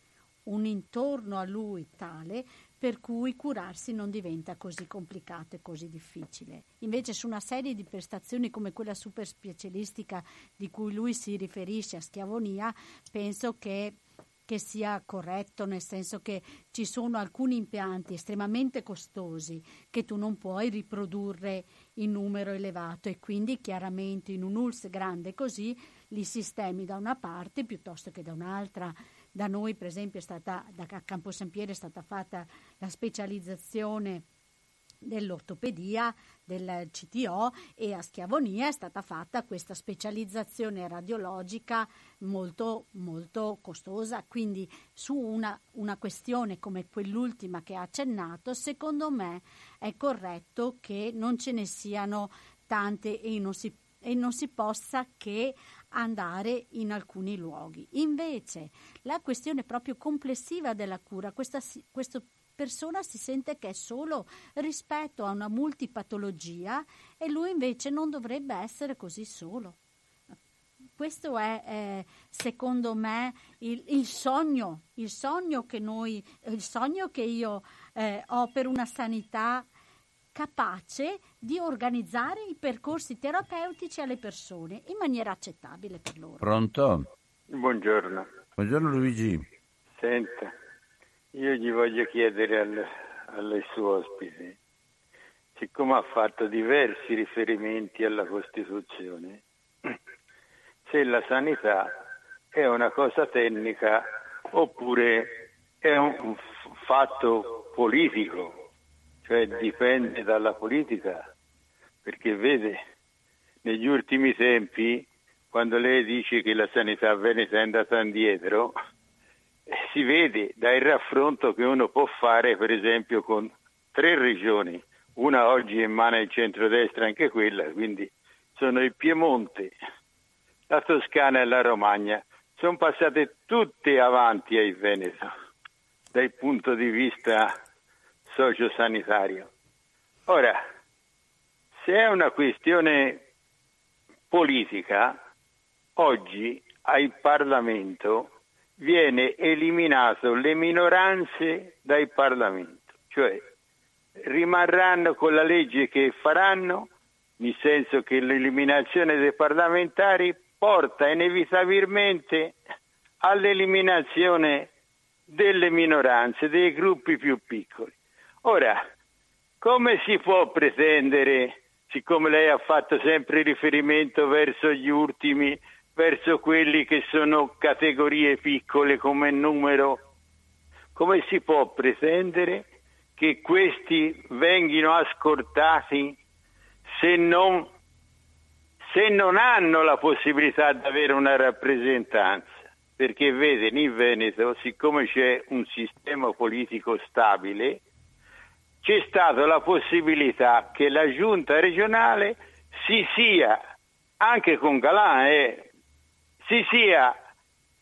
[0.45, 2.45] un intorno a lui tale,
[2.81, 6.65] per cui curarsi non diventa così complicato e così difficile.
[6.79, 10.25] Invece su una serie di prestazioni come quella super specialistica
[10.57, 12.75] di cui lui si riferisce a schiavonia,
[13.13, 13.97] penso che
[14.51, 20.39] che sia corretto, nel senso che ci sono alcuni impianti estremamente costosi che tu non
[20.39, 21.65] puoi riprodurre
[21.95, 25.79] in numero elevato e quindi chiaramente in un ULS grande così
[26.09, 28.93] li sistemi da una parte piuttosto che da un'altra.
[29.33, 32.47] Da noi, per esempio, è stata, da Campo Sampiere è stata fatta
[32.79, 34.25] la specializzazione
[35.01, 36.15] dell'ortopedia
[36.45, 44.25] del CTO e a Schiavonia è stata fatta questa specializzazione radiologica molto, molto costosa.
[44.29, 49.43] Quindi su una, una questione come quell'ultima che ha accennato, secondo me
[49.79, 52.31] è corretto che non ce ne siano
[52.67, 55.55] tante e non si, e non si possa che
[55.91, 57.87] andare in alcuni luoghi.
[57.93, 58.71] Invece
[59.03, 61.61] la questione proprio complessiva della cura, questa,
[61.91, 62.23] questo
[62.55, 66.85] persona si sente che è solo rispetto a una multipatologia
[67.17, 69.77] e lui invece non dovrebbe essere così solo.
[70.95, 77.23] Questo è, eh, secondo me, il, il, sogno, il sogno che noi, il sogno che
[77.23, 77.63] io
[77.95, 79.65] eh, ho per una sanità
[80.33, 86.37] capace di organizzare i percorsi terapeutici alle persone in maniera accettabile per loro.
[86.37, 87.17] Pronto?
[87.47, 88.27] Buongiorno.
[88.55, 89.39] Buongiorno Luigi.
[89.99, 90.53] Senta,
[91.33, 92.87] io gli voglio chiedere al,
[93.27, 94.57] alle sue ospiti,
[95.59, 99.43] siccome ha fatto diversi riferimenti alla Costituzione,
[100.91, 101.87] se la sanità
[102.49, 104.03] è una cosa tecnica
[104.53, 106.37] oppure è un
[106.87, 108.60] fatto politico,
[109.31, 111.33] cioè dipende dalla politica,
[112.03, 112.81] perché vede,
[113.61, 115.07] negli ultimi tempi,
[115.49, 118.73] quando lei dice che la sanità veneta è andata indietro,
[119.93, 123.49] si vede dal raffronto che uno può fare per esempio con
[123.93, 124.83] tre regioni,
[125.15, 128.11] una oggi in mano al centrodestra anche quella, quindi
[128.57, 129.71] sono il Piemonte,
[130.67, 132.21] la Toscana e la Romagna.
[132.57, 135.33] Sono passate tutte avanti ai Veneto
[136.11, 137.70] dal punto di vista
[138.41, 139.51] sociosanitario.
[140.25, 140.55] Ora,
[141.85, 143.21] se è una questione
[144.29, 145.15] politica,
[145.95, 148.41] oggi al Parlamento
[148.77, 153.39] viene eliminato le minoranze dal Parlamento, cioè
[154.13, 156.89] rimarranno con la legge che faranno,
[157.37, 162.55] nel senso che l'eliminazione dei parlamentari porta inevitabilmente
[163.19, 164.71] all'eliminazione
[165.25, 167.93] delle minoranze, dei gruppi più piccoli.
[168.43, 168.75] Ora,
[169.59, 175.59] come si può pretendere, siccome lei ha fatto sempre riferimento verso gli ultimi,
[175.95, 179.99] verso quelli che sono categorie piccole come numero,
[180.95, 182.65] come si può pretendere
[183.15, 186.17] che questi vengano ascoltati
[186.99, 187.69] se non,
[188.95, 192.49] se non hanno la possibilità di avere una rappresentanza?
[192.97, 197.81] Perché vede, in Veneto, siccome c'è un sistema politico stabile,
[198.83, 202.37] c'è stata la possibilità che la giunta regionale
[202.87, 203.61] si sia,
[204.17, 205.71] anche con Galan, eh,
[206.47, 207.15] si sia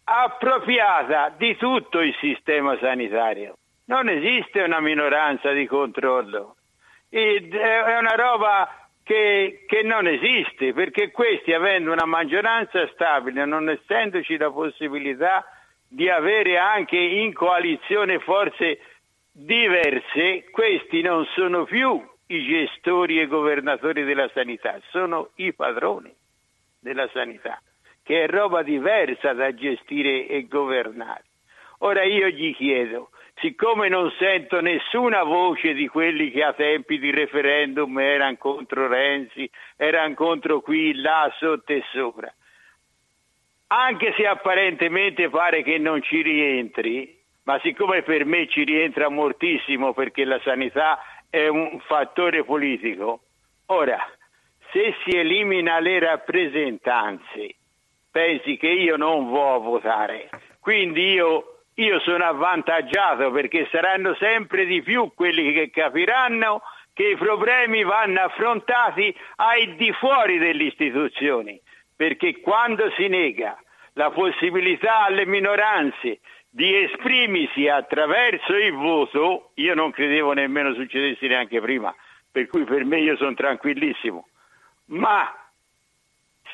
[0.05, 3.57] appropriata di tutto il sistema sanitario.
[3.87, 6.57] Non esiste una minoranza di controllo.
[7.09, 14.37] È una roba che, che, non esiste, perché questi, avendo una maggioranza stabile, non essendoci
[14.37, 15.45] la possibilità
[15.89, 18.79] di avere anche in coalizione forze
[19.41, 26.13] diverse, questi non sono più i gestori e governatori della sanità, sono i padroni
[26.81, 27.63] della sanità,
[28.03, 31.23] che è roba diversa da gestire e governare.
[31.79, 37.13] Ora io gli chiedo, siccome non sento nessuna voce di quelli che a tempi di
[37.13, 42.35] referendum erano contro Renzi, erano contro qui, là, sotto e sopra,
[43.69, 47.18] anche se apparentemente pare che non ci rientri,
[47.49, 53.21] ma siccome per me ci rientra moltissimo perché la sanità è un fattore politico,
[53.69, 53.99] ora,
[54.71, 57.55] se si elimina le rappresentanze,
[58.11, 60.29] pensi che io non vo' votare,
[60.61, 66.61] quindi io, io sono avvantaggiato perché saranno sempre di più quelli che capiranno
[66.93, 71.59] che i problemi vanno affrontati ai di fuori delle istituzioni,
[71.97, 73.57] perché quando si nega
[73.95, 76.21] la possibilità alle minoranze
[76.51, 81.95] di esprimersi attraverso il voto, io non credevo nemmeno succedesse neanche prima,
[82.31, 84.29] per cui per me io sono tranquillissimo,
[84.87, 85.33] ma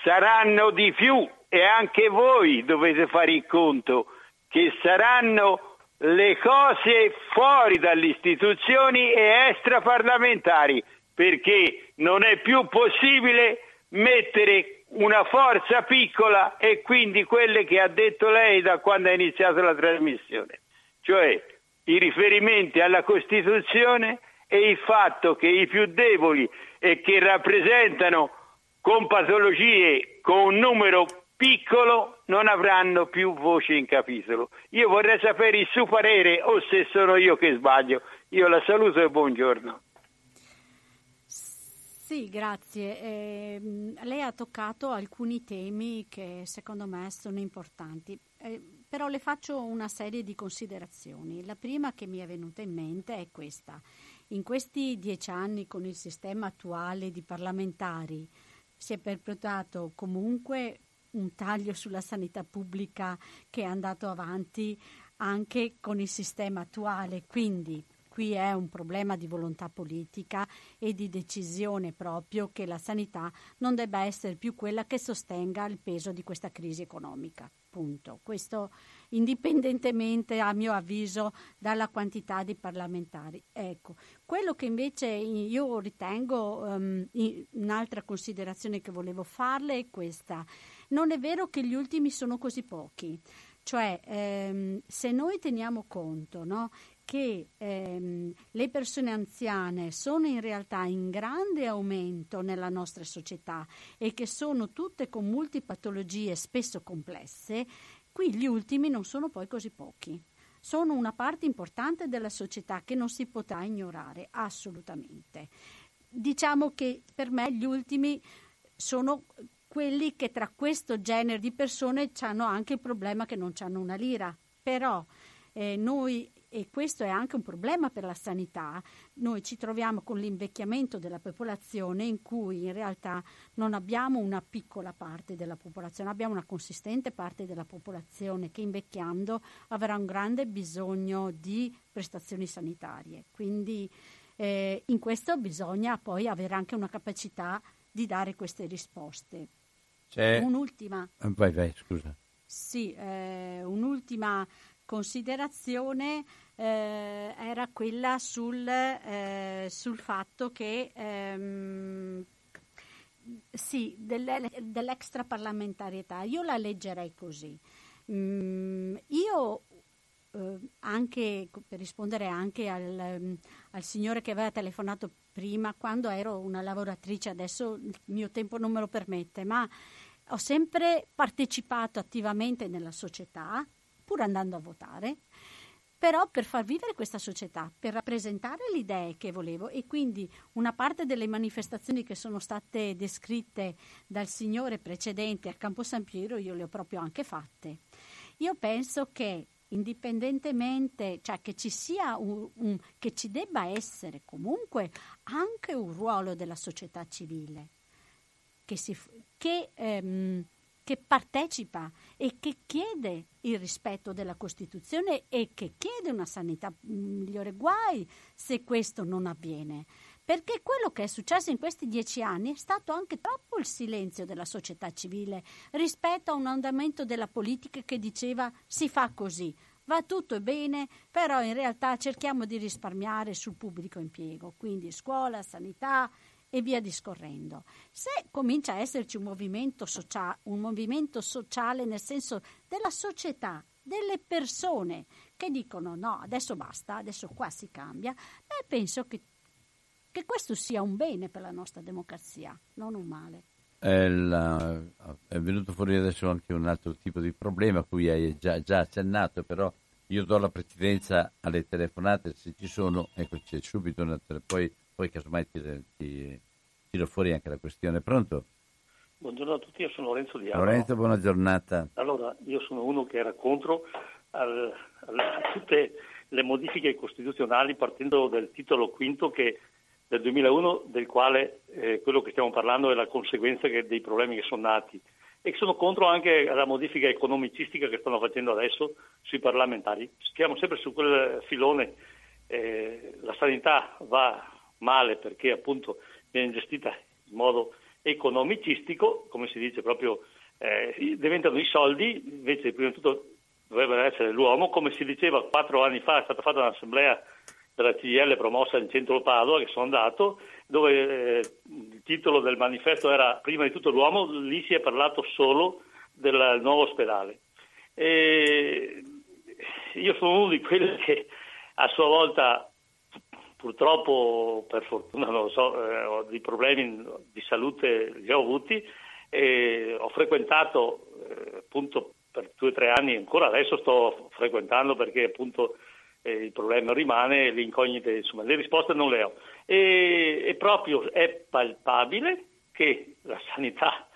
[0.03, 4.07] saranno di più e anche voi dovete fare il conto
[4.49, 10.83] che saranno le cose fuori dalle istituzioni e extraparlamentari,
[11.15, 18.29] perché non è più possibile mettere una forza piccola e quindi quelle che ha detto
[18.31, 20.61] lei da quando ha iniziato la trasmissione,
[21.01, 21.43] cioè
[21.85, 28.31] i riferimenti alla Costituzione e il fatto che i più deboli e che rappresentano
[28.81, 34.51] con patologie con un numero piccolo non avranno più voce in capitolo.
[34.71, 38.03] Io vorrei sapere il suo parere o se sono io che sbaglio.
[38.31, 39.81] Io la saluto e buongiorno.
[42.07, 43.01] Sì, grazie.
[43.01, 49.65] Eh, lei ha toccato alcuni temi che secondo me sono importanti, eh, però le faccio
[49.65, 51.47] una serie di considerazioni.
[51.47, 53.81] La prima che mi è venuta in mente è questa.
[54.29, 58.29] In questi dieci anni con il sistema attuale di parlamentari
[58.77, 60.81] si è perpetrato comunque
[61.13, 64.79] un taglio sulla sanità pubblica che è andato avanti
[65.17, 67.83] anche con il sistema attuale, quindi
[68.15, 70.47] qui è un problema di volontà politica
[70.79, 75.81] e di decisione proprio che la sanità non debba essere più quella che sostenga il
[75.81, 77.51] peso di questa crisi economica.
[77.69, 78.21] Punto.
[78.23, 78.71] Questo
[79.09, 83.43] indipendentemente, a mio avviso, dalla quantità di parlamentari.
[83.51, 87.05] Ecco, quello che invece io ritengo um,
[87.51, 90.47] un'altra considerazione che volevo farle è questa.
[90.91, 93.21] Non è vero che gli ultimi sono così pochi.
[93.65, 96.69] Cioè, ehm, se noi teniamo conto no,
[97.05, 103.67] che ehm, le persone anziane sono in realtà in grande aumento nella nostra società
[103.99, 107.67] e che sono tutte con multipatologie spesso complesse,
[108.11, 110.21] qui gli ultimi non sono poi così pochi.
[110.61, 115.49] Sono una parte importante della società che non si potrà ignorare assolutamente.
[116.09, 118.21] Diciamo che per me gli ultimi
[118.75, 119.25] sono
[119.67, 123.97] quelli che tra questo genere di persone hanno anche il problema che non hanno una
[123.97, 125.05] lira, però
[125.53, 128.81] eh, noi e questo è anche un problema per la sanità,
[129.15, 133.21] noi ci troviamo con l'invecchiamento della popolazione in cui in realtà
[133.55, 139.43] non abbiamo una piccola parte della popolazione, abbiamo una consistente parte della popolazione che invecchiando
[139.71, 143.25] avrà un grande bisogno di prestazioni sanitarie.
[143.33, 143.91] Quindi
[144.37, 149.49] eh, in questo bisogna poi avere anche una capacità di dare queste risposte.
[150.09, 150.39] C'è...
[150.39, 151.09] Un'ultima.
[151.19, 152.15] Vai, vai, scusa.
[152.47, 154.47] Sì, eh, un'ultima
[154.85, 156.25] considerazione
[156.57, 162.25] eh, era quella sul, eh, sul fatto che ehm,
[163.51, 166.23] sì, dell'extraparlamentarietà.
[166.23, 167.59] Io la leggerei così.
[168.13, 169.63] Mm, io
[170.33, 173.39] eh, anche per rispondere anche al,
[173.71, 178.73] al, signore che aveva telefonato prima, quando ero una lavoratrice, adesso il mio tempo non
[178.73, 179.67] me lo permette, ma
[180.29, 183.67] ho sempre partecipato attivamente nella società,
[184.05, 185.19] pur andando a votare,
[186.05, 190.75] però per far vivere questa società, per rappresentare le idee che volevo e quindi una
[190.75, 193.75] parte delle manifestazioni che sono state descritte
[194.07, 197.79] dal signore precedente a Campo San Piero io le ho proprio anche fatte.
[198.39, 204.91] Io penso che indipendentemente, cioè che ci sia un, un, che ci debba essere comunque
[205.23, 207.69] anche un ruolo della società civile
[208.67, 208.95] che, si,
[209.39, 210.45] che ehm,
[210.85, 217.53] che partecipa e che chiede il rispetto della Costituzione e che chiede una sanità migliore.
[217.53, 219.87] Guai se questo non avviene.
[220.25, 224.25] Perché quello che è successo in questi dieci anni è stato anche troppo il silenzio
[224.25, 229.55] della società civile rispetto a un andamento della politica che diceva si fa così,
[229.85, 236.11] va tutto bene, però in realtà cerchiamo di risparmiare sul pubblico impiego, quindi scuola, sanità,
[236.55, 237.65] e via discorrendo.
[237.91, 244.21] Se comincia a esserci un movimento, socia- un movimento sociale nel senso della società, delle
[244.25, 249.21] persone che dicono no, adesso basta, adesso qua si cambia, beh, penso che,
[250.13, 253.45] che questo sia un bene per la nostra democrazia, non un male.
[253.77, 254.81] È, la,
[255.27, 258.79] è, venuto fuori adesso anche un altro tipo di problema a cui hai già, già
[258.79, 259.75] accennato, però
[260.07, 265.11] io do la precedenza alle telefonate se ci sono, ecco c'è subito una, poi poi
[265.11, 265.61] casomai ti,
[265.97, 266.41] ti
[266.91, 268.01] tiro fuori anche la questione.
[268.01, 268.45] Pronto?
[269.19, 271.89] Buongiorno a tutti, io sono Lorenzo Di Lorenzo, buona giornata.
[271.95, 273.85] Allora, io sono uno che era contro
[274.31, 274.73] al,
[275.07, 275.95] al, a tutte
[276.29, 279.61] le modifiche costituzionali partendo dal titolo quinto che
[280.07, 284.37] del 2001 del quale eh, quello che stiamo parlando è la conseguenza che, dei problemi
[284.37, 285.01] che sono nati
[285.41, 290.11] e sono contro anche alla modifica economicistica che stanno facendo adesso sui parlamentari.
[290.19, 291.95] Stiamo sempre su quel filone,
[292.47, 295.99] eh, la sanità va male perché appunto
[296.31, 296.95] viene gestita
[297.31, 300.21] in modo economicistico, come si dice proprio,
[300.59, 303.25] eh, diventano i soldi, invece prima di tutto
[303.69, 307.23] dovrebbe essere l'uomo, come si diceva quattro anni fa, è stata fatta un'assemblea
[307.75, 313.11] della CGL promossa in centro Padova, che sono andato, dove eh, il titolo del manifesto
[313.11, 317.41] era prima di tutto l'uomo, lì si è parlato solo del nuovo ospedale.
[317.95, 319.03] E
[319.95, 321.27] io sono uno di quelli che
[321.75, 322.71] a sua volta
[323.65, 327.03] Purtroppo, per fortuna, non lo so, eh, ho dei problemi
[327.33, 328.87] di salute, li ho avuti
[329.31, 335.25] e ho frequentato eh, appunto per due o tre anni, ancora adesso sto frequentando perché
[335.25, 335.79] appunto
[336.21, 339.33] eh, il problema rimane, le incognite, insomma, le risposte non le ho.
[339.65, 344.07] E, e proprio è palpabile che la sanità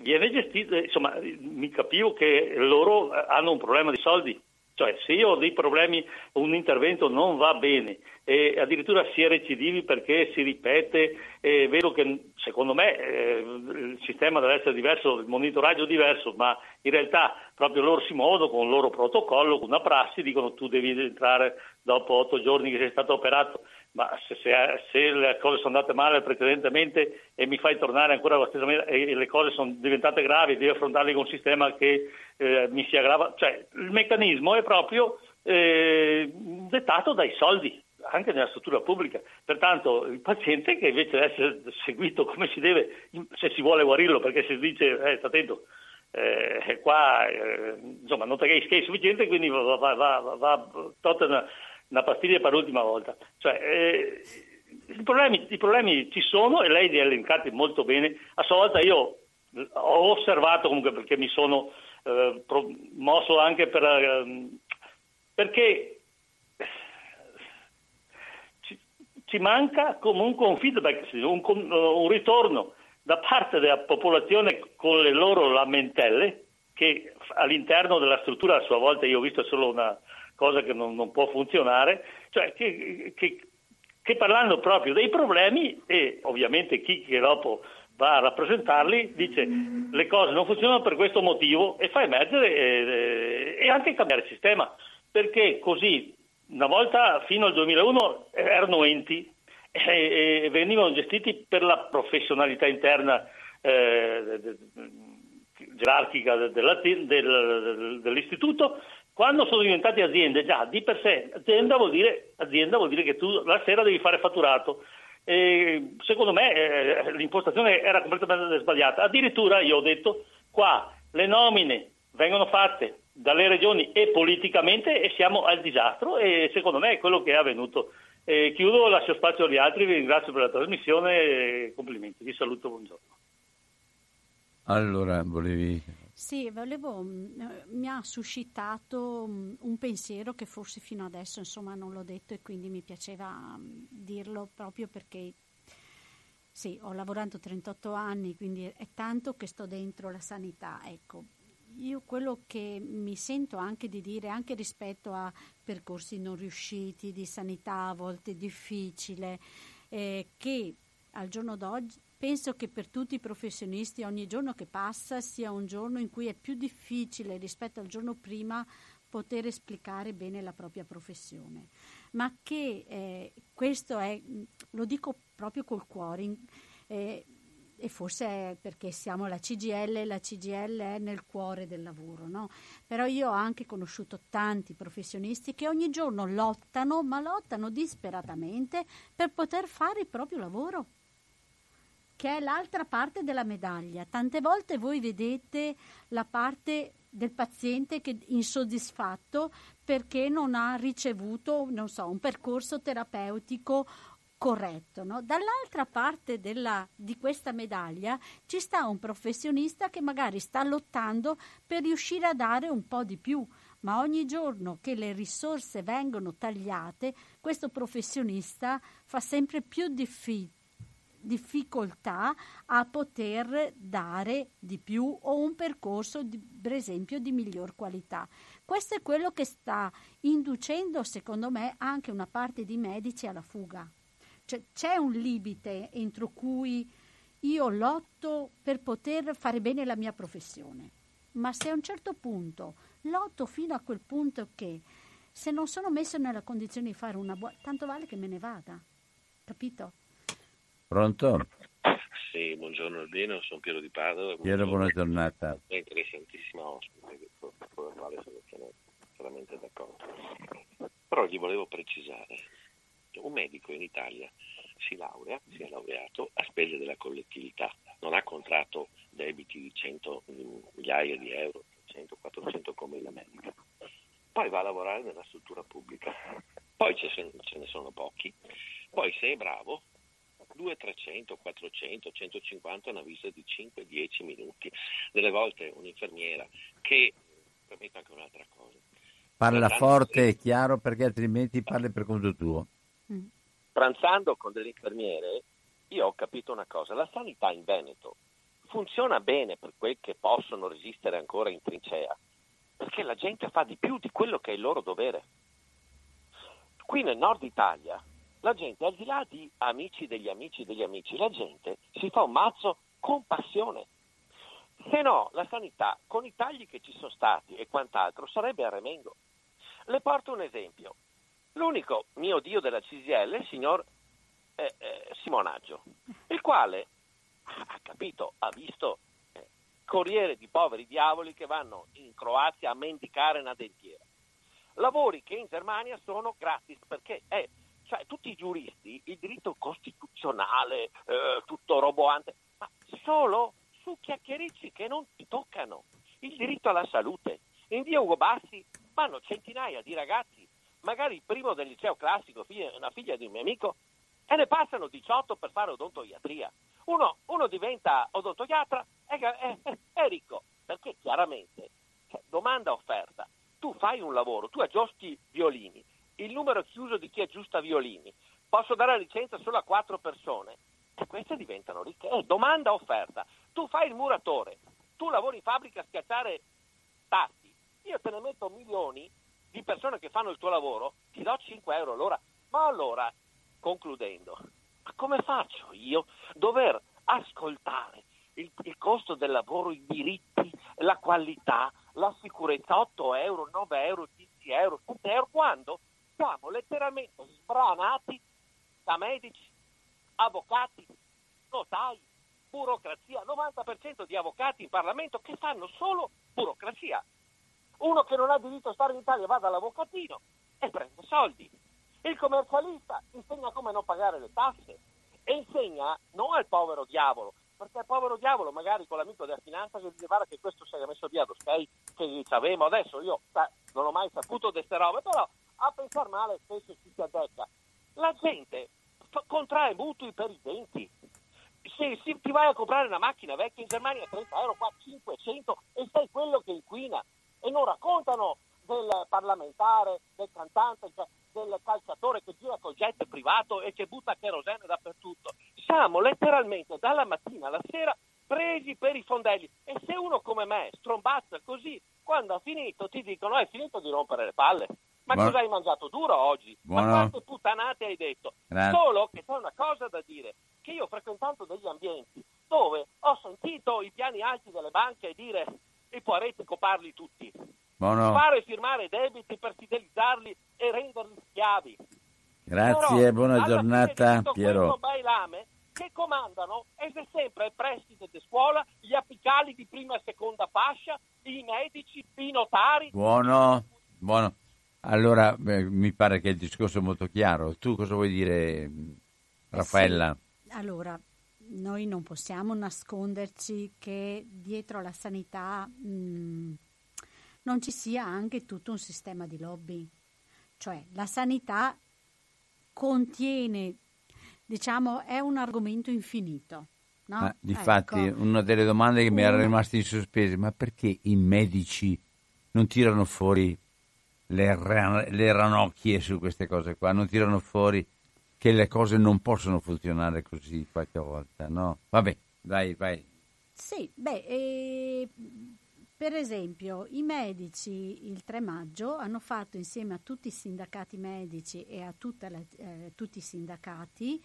[0.00, 4.40] viene gestita, insomma, mi capivo che loro hanno un problema di soldi,
[4.76, 9.28] cioè se io ho dei problemi, un intervento non va bene e addirittura si è
[9.28, 15.20] recidivi perché si ripete, è vero che secondo me eh, il sistema deve essere diverso,
[15.20, 19.68] il monitoraggio diverso, ma in realtà proprio loro si muovono con il loro protocollo, con
[19.68, 23.60] una prassi, dicono tu devi entrare dopo otto giorni che sei stato operato,
[23.96, 24.52] ma se, se,
[24.92, 28.84] se, le cose sono andate male precedentemente e mi fai tornare ancora alla stessa maniera
[28.84, 32.96] e le cose sono diventate gravi, devi affrontarle con un sistema che eh, mi si
[32.98, 39.18] aggrava, cioè il meccanismo è proprio eh, dettato dai soldi, anche nella struttura pubblica.
[39.42, 44.20] Pertanto il paziente che invece deve essere seguito come si deve, se si vuole guarirlo,
[44.20, 45.62] perché si dice, eh, sta attento,
[46.10, 50.68] eh, qua eh, insomma non te che è sufficiente, quindi va, va, va, va
[51.24, 51.48] una,
[51.88, 53.16] una pastiglia per l'ultima volta.
[53.38, 54.22] Cioè, eh,
[54.88, 58.16] i, problemi, i, problemi, ci sono e lei li ha elencati molto bene.
[58.34, 59.18] A sua volta io
[59.72, 61.72] ho osservato comunque perché mi sono
[62.02, 62.42] eh,
[62.94, 64.48] mosso anche per, eh,
[65.34, 66.00] perché
[68.60, 68.78] ci,
[69.24, 75.48] ci, manca comunque un feedback, un, un ritorno da parte della popolazione con le loro
[75.50, 79.98] lamentele che all'interno della struttura a sua volta io ho visto solo una,
[80.36, 83.40] cosa che non, non può funzionare, cioè che, che,
[84.02, 87.62] che, parlando proprio dei problemi e ovviamente chi che dopo
[87.96, 89.48] va a rappresentarli dice
[89.90, 94.28] le cose non funzionano per questo motivo e fa emergere e, e anche cambiare il
[94.28, 94.72] sistema,
[95.10, 96.14] perché così
[96.48, 99.32] una volta fino al 2001 erano enti
[99.72, 103.26] e, e venivano gestiti per la professionalità interna
[103.62, 104.58] eh,
[105.74, 108.82] gerarchica dell'istituto,
[109.16, 113.16] quando sono diventati aziende, già di per sé azienda vuol dire, azienda vuol dire che
[113.16, 114.84] tu la sera devi fare fatturato.
[115.24, 119.04] E secondo me eh, l'impostazione era completamente sbagliata.
[119.04, 125.44] Addirittura io ho detto qua le nomine vengono fatte dalle regioni e politicamente e siamo
[125.44, 127.94] al disastro e secondo me è quello che è avvenuto.
[128.22, 132.22] Eh, chiudo, lascio spazio agli altri, vi ringrazio per la trasmissione e complimenti.
[132.22, 133.16] Vi saluto, buongiorno.
[134.64, 136.04] Allora, volevi...
[136.18, 137.40] Sì, volevo, mm,
[137.72, 142.40] mi ha suscitato mm, un pensiero che forse fino adesso insomma non l'ho detto e
[142.40, 145.34] quindi mi piaceva mm, dirlo proprio perché
[146.50, 150.80] sì, ho lavorato 38 anni, quindi è tanto che sto dentro la sanità.
[150.86, 151.24] Ecco,
[151.78, 155.30] io quello che mi sento anche di dire, anche rispetto a
[155.62, 159.38] percorsi non riusciti, di sanità a volte difficile,
[159.90, 160.74] eh, che
[161.10, 165.66] al giorno d'oggi Penso che per tutti i professionisti ogni giorno che passa sia un
[165.66, 168.66] giorno in cui è più difficile rispetto al giorno prima
[169.06, 171.68] poter esplicare bene la propria professione,
[172.12, 174.20] ma che eh, questo è,
[174.70, 176.36] lo dico proprio col cuore,
[176.86, 177.26] eh,
[177.78, 182.48] e forse è perché siamo la CGL la CGL è nel cuore del lavoro, no?
[182.86, 189.32] Però io ho anche conosciuto tanti professionisti che ogni giorno lottano, ma lottano disperatamente per
[189.32, 190.86] poter fare il proprio lavoro
[192.16, 194.06] che è l'altra parte della medaglia.
[194.08, 195.76] Tante volte voi vedete
[196.08, 199.52] la parte del paziente che è insoddisfatto
[199.84, 203.86] perché non ha ricevuto, non so, un percorso terapeutico
[204.38, 205.04] corretto.
[205.04, 205.22] No?
[205.22, 211.82] Dall'altra parte della, di questa medaglia ci sta un professionista che magari sta lottando per
[211.82, 213.46] riuscire a dare un po' di più,
[213.80, 220.55] ma ogni giorno che le risorse vengono tagliate, questo professionista fa sempre più difficile
[221.20, 222.34] difficoltà
[222.66, 228.28] a poter dare di più o un percorso, di, per esempio, di miglior qualità.
[228.64, 233.90] Questo è quello che sta inducendo, secondo me, anche una parte di medici alla fuga.
[234.44, 236.90] Cioè, c'è un limite entro cui
[237.40, 240.90] io lotto per poter fare bene la mia professione,
[241.32, 244.82] ma se a un certo punto lotto fino a quel punto che
[245.32, 248.38] se non sono messo nella condizione di fare una buona, tanto vale che me ne
[248.38, 248.82] vada,
[249.44, 249.92] capito?
[250.88, 251.48] Pronto?
[252.30, 254.36] Sì, buongiorno Albino, sono Piero di Padova.
[254.36, 255.58] Piero, buona giornata.
[255.66, 257.50] È interessantissima ospite, con
[257.88, 258.70] la quale sono
[259.16, 259.96] veramente d'accordo.
[261.08, 262.36] Però gli volevo precisare,
[263.16, 264.30] un medico in Italia
[264.86, 267.68] si laurea, si è laureato a spese della collettività,
[268.00, 273.52] non ha contratto debiti di 100 migliaia di euro, 100, 400 come la medica.
[274.30, 276.14] Poi va a lavorare nella struttura pubblica,
[276.76, 278.32] poi ce ne sono pochi,
[278.90, 279.82] poi se è bravo
[280.56, 284.70] 2, 300, 400, 150 una visita di 5-10 minuti.
[285.12, 286.46] Delle volte un'infermiera
[286.80, 287.12] che,
[287.68, 288.78] permetto anche un'altra cosa.
[289.36, 292.66] Parla forte e chiaro perché altrimenti parli per conto tuo.
[293.12, 293.26] Mm.
[293.70, 295.42] Pranzando con delle infermiere,
[295.88, 298.16] io ho capito una cosa, la sanità in Veneto
[298.66, 302.16] funziona bene per quel che possono resistere ancora in trincea,
[302.76, 305.22] perché la gente fa di più di quello che è il loro dovere.
[306.84, 308.02] Qui nel nord Italia
[308.46, 312.22] la gente, al di là di amici degli amici degli amici, la gente si fa
[312.22, 313.86] un mazzo con passione.
[314.88, 318.68] Se no, la sanità, con i tagli che ci sono stati e quant'altro, sarebbe a
[318.68, 319.16] remengo.
[319.86, 320.94] Le porto un esempio.
[321.54, 323.84] L'unico mio dio della CGL è il signor
[324.54, 325.82] eh, eh, Simonaggio,
[326.28, 326.86] il quale
[327.42, 328.98] ha capito, ha visto
[329.32, 329.44] eh,
[329.84, 334.04] corriere di poveri diavoli che vanno in Croazia a mendicare una dentiera.
[334.74, 337.48] Lavori che in Germania sono gratis perché è
[337.86, 342.68] cioè tutti i giuristi, il diritto costituzionale, eh, tutto roboante, ma
[343.02, 345.84] solo su chiacchiericci che non ti toccano.
[346.20, 347.40] Il diritto alla salute.
[347.68, 348.64] In via Ugo Bassi
[348.94, 350.46] vanno centinaia di ragazzi,
[350.80, 353.76] magari il primo del liceo classico, figlia, una figlia di un mio amico,
[354.26, 356.50] e ne passano 18 per fare odontoiatria.
[356.86, 361.70] Uno, uno diventa odontoiatra e è, è, è, ricco, perché chiaramente,
[362.08, 363.26] cioè, domanda offerta,
[363.58, 365.84] tu fai un lavoro, tu aggiusti violini,
[366.16, 368.12] il numero chiuso di chi aggiusta violini,
[368.48, 370.56] posso dare la licenza solo a quattro persone
[370.94, 372.08] e queste diventano ricche.
[372.08, 373.26] È domanda offerta.
[373.52, 374.58] Tu fai il muratore,
[374.96, 376.40] tu lavori in fabbrica a schiacciare
[377.08, 377.52] tasti,
[377.82, 379.10] io te ne metto milioni
[379.50, 382.20] di persone che fanno il tuo lavoro, ti do 5 euro all'ora.
[382.50, 383.12] Ma allora,
[383.60, 384.38] concludendo,
[384.82, 391.72] ma come faccio io dover ascoltare il, il costo del lavoro, i diritti, la qualità,
[391.94, 395.80] la sicurezza, 8 euro, 9 euro, 10 euro, 7 euro, quando
[396.16, 398.20] siamo letteralmente sbranati
[398.82, 399.48] da medici,
[400.16, 400.86] avvocati,
[401.50, 402.00] notai,
[402.48, 407.04] burocrazia, 90% di avvocati in Parlamento che fanno solo burocrazia.
[407.78, 410.20] Uno che non ha diritto a stare in Italia va dall'avvocatino
[410.58, 411.48] e prende soldi.
[412.02, 414.78] Il commercialista insegna come non pagare le tasse
[415.24, 419.78] e insegna non al povero diavolo, perché il povero diavolo magari con l'amico della finanza
[419.80, 423.20] che dice guarda che questo si è messo via lo sky che avevamo adesso io
[423.72, 427.46] non ho mai saputo di queste robe però a pensare male spesso ci si addecca
[427.94, 428.68] la gente
[429.10, 430.90] f- contrae mutui per i denti
[431.76, 435.58] se, se, ti vai a comprare una macchina vecchia in Germania 30 euro qua 500
[435.74, 437.02] e sei quello che inquina
[437.40, 443.60] e non raccontano del parlamentare, del cantante, cioè del calciatore che gira col jet privato
[443.60, 445.30] e che butta kerosene dappertutto.
[445.64, 447.96] Siamo letteralmente dalla mattina alla sera
[448.26, 453.02] presi per i fondelli e se uno come me strombazza così, quando ha finito ti
[453.02, 454.66] dicono hai finito di rompere le palle.
[455.06, 455.30] Ma Buono.
[455.30, 456.56] cosa hai mangiato duro oggi?
[456.60, 456.86] Buono.
[456.86, 458.34] Ma quante puttanate hai detto?
[458.48, 458.78] Grazie.
[458.78, 463.82] Solo che c'è una cosa da dire, che io frequentando degli ambienti dove ho sentito
[463.82, 465.46] i piani alti delle banche dire
[465.90, 467.32] i poetico parli tutti.
[467.76, 468.12] Buono.
[468.12, 471.76] Fare firmare debiti per fidelizzarli e renderli schiavi.
[472.42, 474.76] Grazie, Però, buona giornata Piero.
[474.78, 480.48] Bailame, che comandano è sempre il preside di scuola, gli apicali di prima e seconda
[480.50, 482.90] fascia, i medici, i notari.
[482.90, 483.64] Buono,
[483.98, 484.34] buono.
[484.88, 487.56] Allora, beh, mi pare che il discorso è molto chiaro.
[487.56, 488.70] Tu cosa vuoi dire,
[489.50, 490.16] Raffaella?
[490.42, 490.50] Sì.
[490.50, 490.98] Allora,
[491.48, 496.52] noi non possiamo nasconderci che dietro alla sanità mh, mm,
[497.42, 499.88] non ci sia anche tutto un sistema di lobby.
[500.56, 501.76] Cioè, la sanità
[502.72, 503.74] contiene,
[504.44, 506.68] diciamo, è un argomento infinito.
[507.06, 507.20] No?
[507.20, 508.20] Ma, difatti, ecco.
[508.20, 511.98] una delle domande che mi era rimasta in sospeso, ma perché i medici
[512.52, 513.56] non tirano fuori
[514.26, 517.86] le, le ranocchie su queste cose qua, non tirano fuori
[518.38, 521.78] che le cose non possono funzionare così qualche volta, no?
[521.88, 523.04] Vabbè, dai, vai.
[523.52, 525.08] Sì, beh, eh,
[525.96, 531.64] per esempio i medici il 3 maggio hanno fatto insieme a tutti i sindacati medici
[531.64, 531.94] e a
[532.28, 534.22] la, eh, tutti i sindacati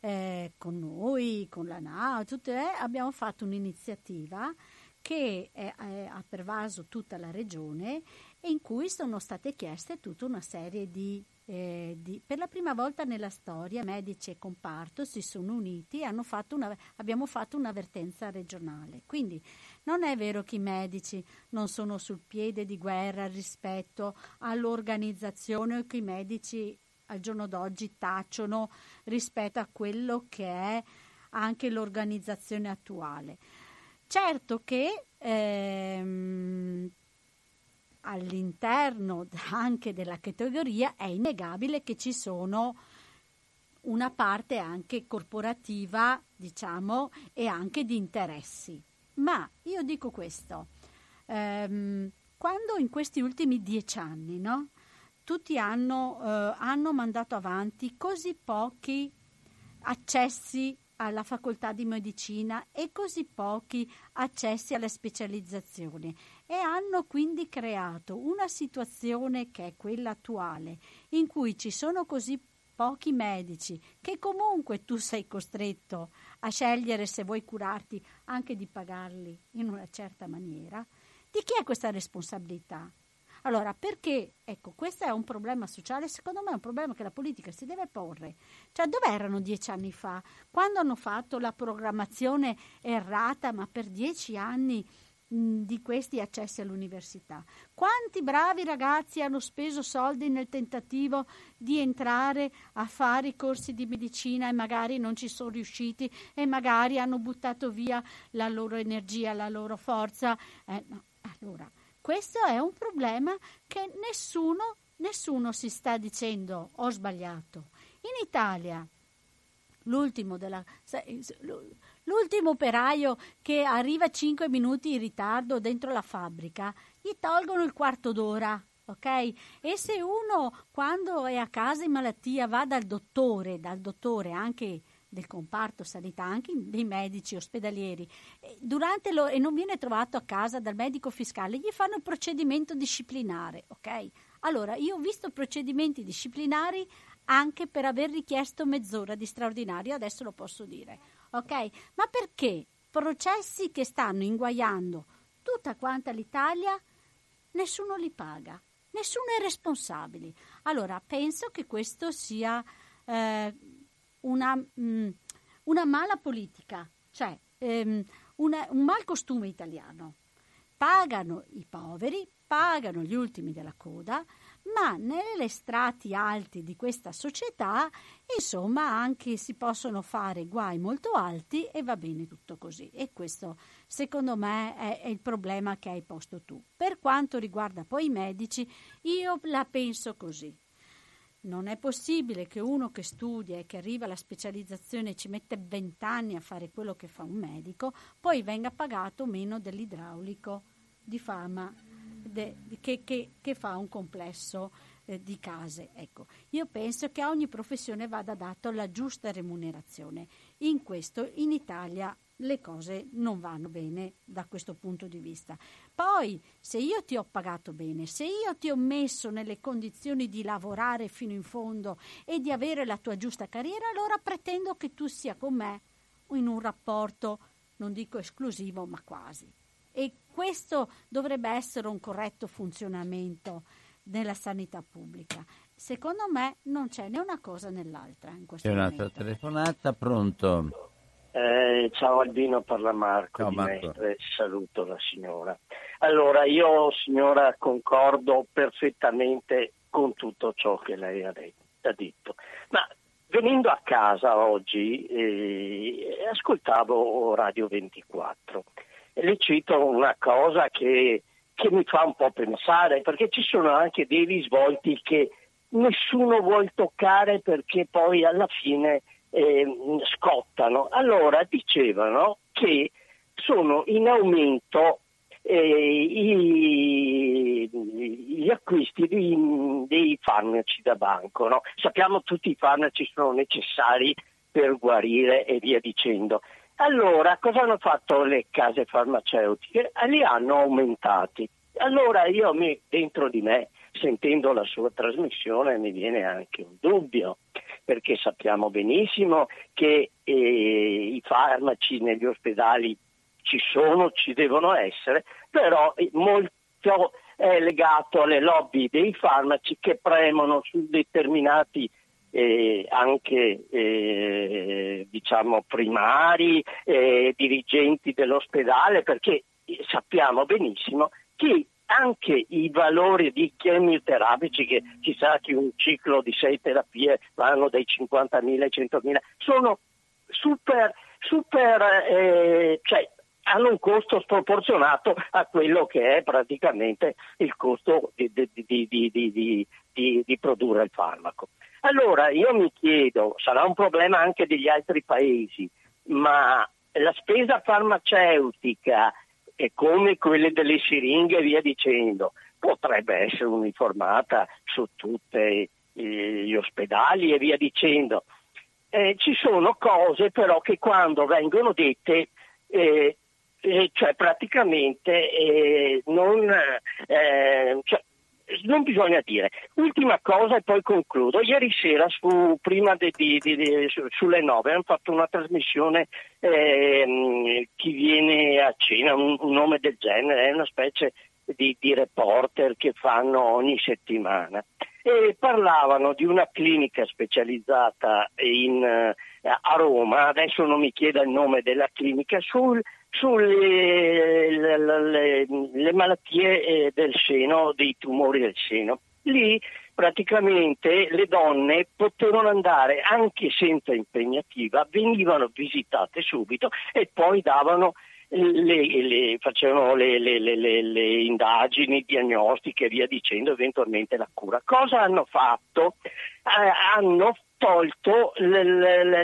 [0.00, 4.54] eh, con noi, con la NAO, eh, abbiamo fatto un'iniziativa
[5.00, 8.02] che ha pervaso tutta la regione
[8.48, 13.04] in cui sono state chieste tutta una serie di, eh, di, per la prima volta
[13.04, 19.02] nella storia medici e comparto si sono uniti e fatto una, abbiamo fatto un'avvertenza regionale.
[19.06, 19.42] Quindi
[19.84, 25.86] non è vero che i medici non sono sul piede di guerra rispetto all'organizzazione o
[25.86, 28.70] che i medici al giorno d'oggi tacciono
[29.04, 30.82] rispetto a quello che è
[31.30, 33.38] anche l'organizzazione attuale.
[34.06, 36.90] Certo che ehm,
[38.06, 42.76] all'interno anche della categoria è innegabile che ci sono
[43.82, 48.82] una parte anche corporativa, diciamo, e anche di interessi.
[49.14, 50.68] Ma io dico questo,
[51.26, 54.68] ehm, quando in questi ultimi dieci anni, no,
[55.24, 59.10] tutti hanno, eh, hanno mandato avanti così pochi
[59.80, 66.14] accessi alla facoltà di medicina e così pochi accessi alle specializzazioni
[66.46, 70.78] e hanno quindi creato una situazione che è quella attuale
[71.10, 72.40] in cui ci sono così
[72.74, 76.10] pochi medici che comunque tu sei costretto
[76.40, 80.86] a scegliere se vuoi curarti anche di pagarli in una certa maniera,
[81.30, 82.92] di chi è questa responsabilità?
[83.42, 87.12] Allora, perché, ecco, questo è un problema sociale, secondo me è un problema che la
[87.12, 88.34] politica si deve porre.
[88.72, 90.20] Cioè, dove erano dieci anni fa?
[90.50, 94.84] Quando hanno fatto la programmazione errata, ma per dieci anni
[95.28, 97.44] di questi accessi all'università.
[97.74, 101.26] Quanti bravi ragazzi hanno speso soldi nel tentativo
[101.56, 106.46] di entrare a fare i corsi di medicina e magari non ci sono riusciti e
[106.46, 110.38] magari hanno buttato via la loro energia, la loro forza.
[110.64, 111.04] Eh, no.
[111.40, 111.68] Allora,
[112.00, 113.36] questo è un problema
[113.66, 117.70] che nessuno, nessuno si sta dicendo ho sbagliato.
[118.02, 118.86] In Italia,
[119.82, 120.64] l'ultimo della
[122.08, 128.12] L'ultimo operaio che arriva 5 minuti in ritardo dentro la fabbrica, gli tolgono il quarto
[128.12, 128.64] d'ora.
[128.88, 129.06] Ok?
[129.60, 134.82] E se uno quando è a casa in malattia va dal dottore, dal dottore anche
[135.08, 138.08] del comparto sanità, anche dei medici ospedalieri,
[139.10, 143.64] lo, e non viene trovato a casa dal medico fiscale, gli fanno il procedimento disciplinare,
[143.68, 144.06] ok?
[144.40, 146.86] Allora, io ho visto procedimenti disciplinari
[147.24, 151.00] anche per aver richiesto mezz'ora di straordinario, adesso lo posso dire.
[151.30, 151.50] Ok?
[151.94, 155.06] Ma perché processi che stanno inguaiando
[155.42, 156.80] tutta quanta l'Italia,
[157.52, 160.32] nessuno li paga, nessuno è responsabile.
[160.62, 162.64] Allora, penso che questo sia
[163.04, 163.54] eh,
[164.20, 165.08] una, mh, mm,
[165.64, 168.04] una, mala politica, cioè ehm,
[168.36, 170.16] una, un mal costume italiano.
[170.76, 174.24] Pagano i poveri, pagano gli ultimi della coda,
[174.76, 177.88] ma nelle strati alti di questa società,
[178.36, 182.90] insomma, anche si possono fare guai molto alti e va bene tutto così.
[182.90, 186.62] E questo, secondo me, è, è il problema che hai posto tu.
[186.76, 188.70] Per quanto riguarda poi i medici,
[189.02, 190.54] io la penso così.
[191.46, 196.36] Non è possibile che uno che studia e che arriva alla specializzazione ci mette vent'anni
[196.36, 200.64] a fare quello che fa un medico, poi venga pagato meno dell'idraulico
[201.02, 201.72] di fama
[202.30, 204.72] de, che, che, che, fa un complesso
[205.04, 205.90] eh, di case.
[205.94, 210.26] Ecco, io penso che a ogni professione vada data la giusta remunerazione.
[210.58, 215.56] In questo in Italia le cose non vanno bene da questo punto di vista.
[215.94, 220.42] Poi, se io ti ho pagato bene, se io ti ho messo nelle condizioni di
[220.42, 225.06] lavorare fino in fondo e di avere la tua giusta carriera, allora pretendo che tu
[225.06, 225.80] sia con me
[226.32, 227.38] in un rapporto,
[227.76, 229.50] non dico esclusivo, ma quasi.
[229.92, 233.62] E questo dovrebbe essere un corretto funzionamento
[234.02, 235.42] della sanità pubblica.
[235.74, 238.96] Secondo me non c'è né una cosa né l'altra in questo C'è momento.
[238.96, 240.90] un'altra telefonata, pronto?
[241.32, 243.86] Eh, ciao Albino, parla Marco Ciao, di Marco.
[243.86, 245.58] Mestre, saluto la signora.
[246.00, 251.62] Allora, io signora concordo perfettamente con tutto ciò che lei ha detto.
[251.80, 252.34] Ha detto.
[252.68, 252.86] Ma
[253.28, 258.64] venendo a casa oggi eh, ascoltavo Radio 24 e
[259.16, 261.22] le cito una cosa che,
[261.54, 265.30] che mi fa un po' pensare, perché ci sono anche dei risvolti che
[265.70, 269.66] nessuno vuole toccare perché poi alla fine eh,
[270.14, 270.88] scottano.
[270.90, 272.90] Allora dicevano che
[273.34, 275.00] sono in aumento
[275.42, 279.36] eh, i, gli acquisti di,
[279.86, 281.48] dei farmaci da banco.
[281.48, 281.62] No?
[281.76, 284.14] Sappiamo tutti i farmaci sono necessari
[284.50, 286.40] per guarire e via dicendo.
[286.76, 289.92] Allora, cosa hanno fatto le case farmaceutiche?
[290.06, 291.48] Li hanno aumentati.
[291.78, 297.38] Allora io mi, dentro di me, sentendo la sua trasmissione, mi viene anche un dubbio,
[297.84, 302.96] perché sappiamo benissimo che eh, i farmaci negli ospedali
[303.42, 310.60] ci sono, ci devono essere, però molto è legato alle lobby dei farmaci che premono
[310.62, 311.90] su determinati eh,
[312.88, 319.44] anche eh, diciamo primari, dirigenti dell'ospedale, perché
[319.88, 324.82] sappiamo benissimo che anche i valori di chemioterapici, che
[325.18, 329.78] sa che un ciclo di sei terapie vanno dai 50.000 ai 100.000, sono
[330.26, 333.08] super, super eh, cioè,
[333.44, 339.66] hanno un costo sproporzionato a quello che è praticamente il costo di, di, di,
[340.24, 341.48] di produrre il farmaco.
[341.80, 345.68] Allora io mi chiedo, sarà un problema anche degli altri paesi,
[346.04, 349.12] ma la spesa farmaceutica
[349.54, 357.32] e come quelle delle siringhe e via dicendo potrebbe essere uniformata su tutti gli ospedali
[357.32, 358.24] e via dicendo.
[358.88, 362.28] Eh, ci sono cose però che quando vengono dette
[362.68, 363.16] eh,
[363.60, 367.12] eh, cioè praticamente eh, non, eh,
[368.76, 369.50] non bisogna dire.
[369.74, 371.40] Ultima cosa e poi concludo.
[371.40, 376.08] Ieri sera su, prima di, di, di, sulle 9 hanno fatto una trasmissione
[376.40, 381.12] eh, chi viene a cena, un, un, nome del genere, è una specie
[381.44, 384.62] di reporter che fanno ogni settimana
[385.14, 391.62] e parlavano di una clinica specializzata in, a Roma, adesso non mi chieda il nome
[391.62, 399.00] della clinica, sul sulle le, le, le malattie eh, del seno, dei tumori del seno.
[399.22, 399.60] Lì
[399.94, 407.94] praticamente le donne potevano andare anche senza impegnativa, venivano visitate subito e poi davano
[408.28, 414.60] le, le, facevano le, le, indagini diagnostiche e via dicendo, eventualmente la cura.
[414.64, 415.96] Cosa hanno fatto?
[416.02, 418.32] Eh, hanno tolto,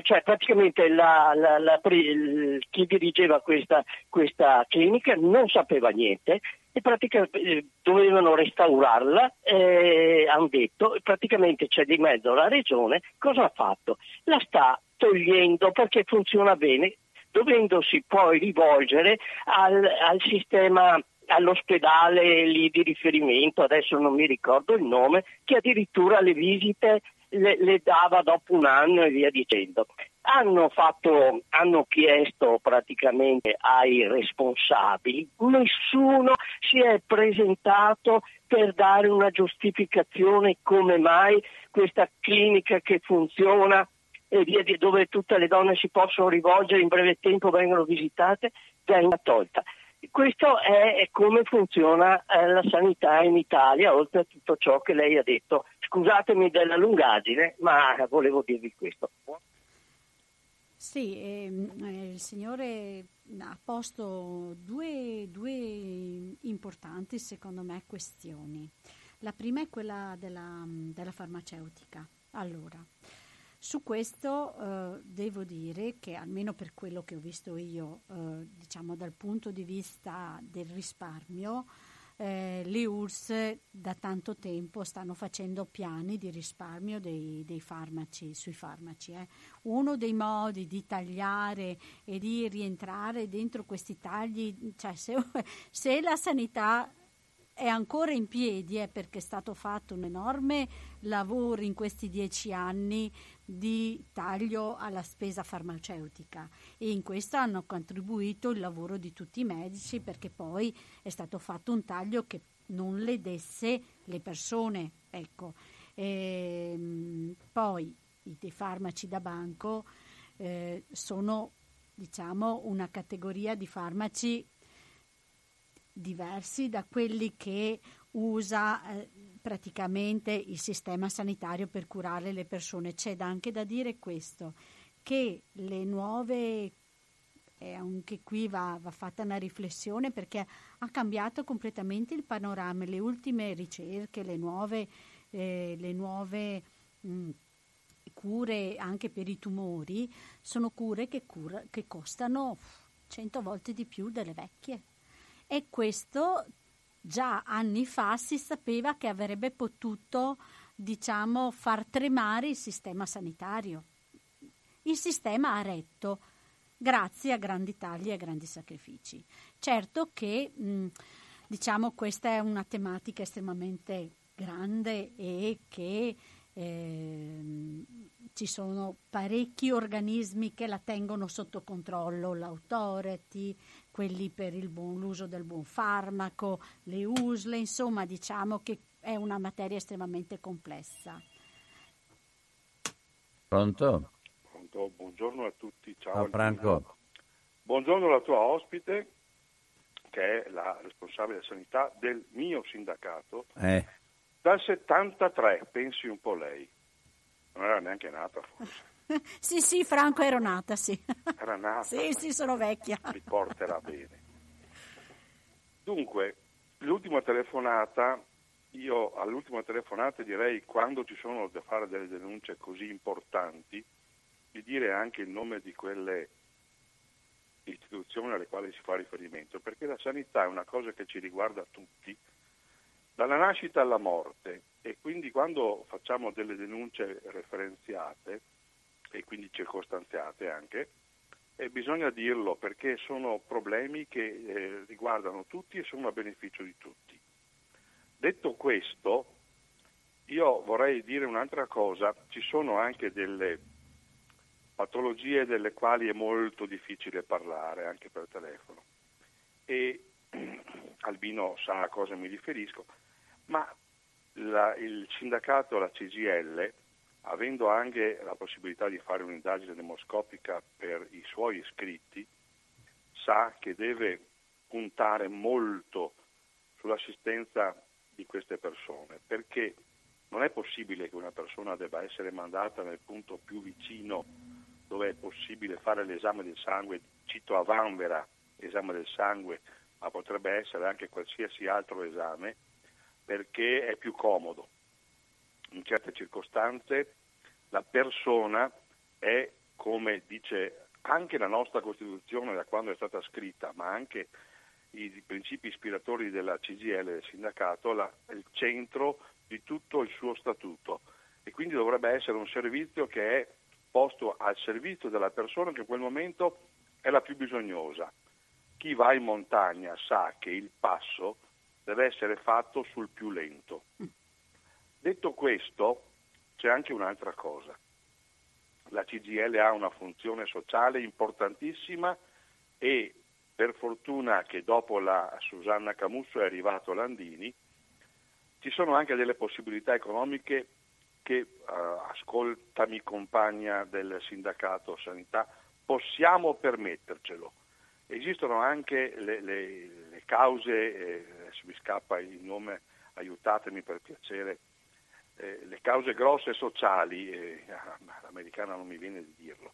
[0.03, 6.41] cioè praticamente la, la, la, chi dirigeva questa, questa, clinica non sapeva niente
[6.73, 13.45] e praticamente eh, dovevano restaurarla, eh, hanno detto, praticamente c'è di mezzo la regione, cosa
[13.45, 13.99] ha fatto?
[14.25, 16.95] La sta togliendo perché funziona bene,
[17.33, 24.83] dovendosi poi rivolgere al, al sistema all'ospedale lì di riferimento, adesso non mi ricordo il
[24.83, 27.01] nome, che addirittura le visite
[27.33, 29.87] le, le dava dopo un anno e via dicendo.
[30.25, 40.59] Hanno, fatto, hanno chiesto praticamente ai responsabili, nessuno si è presentato per dare una giustificazione
[40.63, 43.87] come mai questa clinica che funziona
[44.33, 48.51] e via di dove tutte le donne si possono rivolgere in breve tempo vengono visitate
[48.83, 49.63] venga tolta.
[50.11, 55.19] Questo è come funziona eh, la sanità in Italia, oltre a tutto ciò che lei
[55.19, 55.67] ha detto.
[55.81, 59.11] Scusatemi della lungaggine, ma volevo dirvi questo.
[60.75, 63.05] Sì, ehm, eh, il Signore
[63.39, 65.53] ha posto due, due,
[66.41, 68.69] importanti, secondo me, questioni.
[69.19, 72.05] La prima è quella della, della farmaceutica.
[72.33, 72.85] Allora,
[73.65, 78.97] su questo eh, devo dire che almeno per quello che ho visto io, eh, diciamo
[78.97, 81.67] dal punto di vista del risparmio,
[82.17, 88.53] eh, le URSS da tanto tempo stanno facendo piani di risparmio dei, dei farmaci, sui
[88.53, 89.13] farmaci.
[89.13, 89.29] Eh.
[89.63, 95.15] Uno dei modi di tagliare e di rientrare dentro questi tagli, cioè se,
[95.71, 96.93] se la sanità
[97.55, 100.69] è ancora in piedi è perché è stato fatto un enorme
[101.01, 103.13] lavoro in questi dieci anni
[103.45, 106.49] di taglio alla spesa farmaceutica
[106.79, 111.39] e in questo hanno contribuito il lavoro di tutti i medici perché poi è stato
[111.39, 114.93] fatto un taglio che non ledesse le persone.
[115.11, 115.55] Ecco.
[115.95, 119.85] E, ehm, poi i farmaci da banco
[120.37, 121.53] eh, sono
[121.95, 124.47] diciamo una categoria di farmaci
[125.93, 127.81] diversi da quelli che
[128.13, 129.11] usa eh,
[129.43, 132.95] praticamente il sistema sanitario per curare le persone.
[132.95, 134.55] C'è anche da dire questo,
[135.03, 136.73] che le nuove,
[137.59, 140.47] e anche qui va, va, fatta una riflessione perché
[140.79, 144.89] ha cambiato completamente il panorama, le ultime ricerche, le nuove,
[145.31, 146.63] eh, le nuove
[147.01, 147.31] mh,
[148.15, 152.57] cure anche per i tumori, sono cure che, cura, che costano
[153.09, 154.83] 100 volte di più delle vecchie
[155.47, 156.47] e questo
[157.05, 160.39] già anni fa si sapeva che avrebbe potuto
[160.75, 163.85] diciamo, far tremare il sistema sanitario.
[164.83, 166.21] Il sistema ha retto
[166.77, 169.25] grazie a grandi tagli e a grandi sacrifici.
[169.59, 170.87] Certo che mh,
[171.47, 176.17] diciamo, questa è una tematica estremamente grande e che
[176.55, 177.85] eh,
[178.33, 183.57] ci sono parecchi organismi che la tengono sotto controllo, l'autority,
[183.93, 189.77] quelli per buon, l'uso del buon farmaco, le USLE, insomma diciamo che è una materia
[189.77, 191.21] estremamente complessa.
[193.47, 194.11] Pronto?
[194.51, 196.15] Pronto, buongiorno a tutti, ciao.
[196.15, 196.97] Ciao Franco.
[197.63, 199.11] Buongiorno alla tua ospite,
[200.11, 203.47] che è la responsabile della sanità del mio sindacato.
[203.57, 203.87] Eh.
[204.41, 206.69] Dal 73, pensi un po' lei.
[207.55, 208.92] Non era neanche nata forse.
[209.41, 210.99] sì, sì, Franco ero nata, sì.
[211.39, 211.83] Era nata?
[211.83, 212.99] sì, sì, sono vecchia.
[213.13, 214.21] Mi porterà bene.
[215.83, 216.37] Dunque,
[216.79, 218.23] l'ultima telefonata,
[218.71, 223.85] io all'ultima telefonata direi quando ci sono da fare delle denunce così importanti,
[224.51, 226.29] di dire anche il nome di quelle
[227.65, 231.67] istituzioni alle quali si fa riferimento, perché la sanità è una cosa che ci riguarda
[231.71, 232.17] tutti,
[233.15, 238.41] dalla nascita alla morte, e quindi quando facciamo delle denunce referenziate,
[239.13, 240.89] e quindi circostanziate anche,
[241.57, 246.75] e bisogna dirlo perché sono problemi che eh, riguardano tutti e sono a beneficio di
[246.79, 247.19] tutti.
[248.17, 249.27] Detto questo,
[250.27, 253.59] io vorrei dire un'altra cosa, ci sono anche delle
[254.75, 258.83] patologie delle quali è molto difficile parlare anche per telefono
[259.65, 260.05] e
[261.01, 262.87] Albino sa a cosa mi riferisco,
[263.47, 263.69] ma
[264.35, 266.73] la, il sindacato, la CGL,
[267.23, 272.27] avendo anche la possibilità di fare un'indagine demoscopica per i suoi iscritti,
[273.13, 274.19] sa che deve
[274.69, 276.15] puntare molto
[276.79, 277.81] sull'assistenza
[278.15, 279.75] di queste persone, perché
[280.29, 284.25] non è possibile che una persona debba essere mandata nel punto più vicino
[284.89, 288.27] dove è possibile fare l'esame del sangue, cito a Vanvera
[288.57, 289.61] l'esame del sangue,
[289.99, 292.57] ma potrebbe essere anche qualsiasi altro esame,
[293.25, 294.69] perché è più comodo
[295.73, 297.15] in certe circostanze
[297.71, 298.71] la persona
[299.19, 304.29] è, come dice anche la nostra Costituzione da quando è stata scritta, ma anche
[304.91, 311.01] i principi ispiratori della CGL, del sindacato, la, il centro di tutto il suo statuto
[311.43, 313.49] e quindi dovrebbe essere un servizio che è
[313.91, 316.61] posto al servizio della persona che in quel momento
[317.01, 318.11] è la più bisognosa.
[318.77, 321.37] chi va in montagna sa che il passo
[321.85, 323.83] deve essere fatto sul più lento.
[325.03, 326.05] Detto questo,
[326.55, 327.77] c'è anche un'altra cosa.
[328.91, 332.17] La CGL ha una funzione sociale importantissima
[332.79, 333.13] e
[333.53, 337.53] per fortuna che dopo la Susanna Camusso è arrivato Landini,
[338.61, 340.69] ci sono anche delle possibilità economiche
[341.23, 341.73] che, uh,
[342.09, 345.49] ascoltami compagna del sindacato sanità,
[345.85, 347.53] possiamo permettercelo.
[348.07, 351.27] Esistono anche le, le, le cause, eh,
[351.65, 352.83] mi scappa il nome,
[353.15, 354.59] aiutatemi per piacere,
[355.37, 357.65] eh, le cause grosse sociali, eh,
[358.23, 359.73] l'americana non mi viene di dirlo,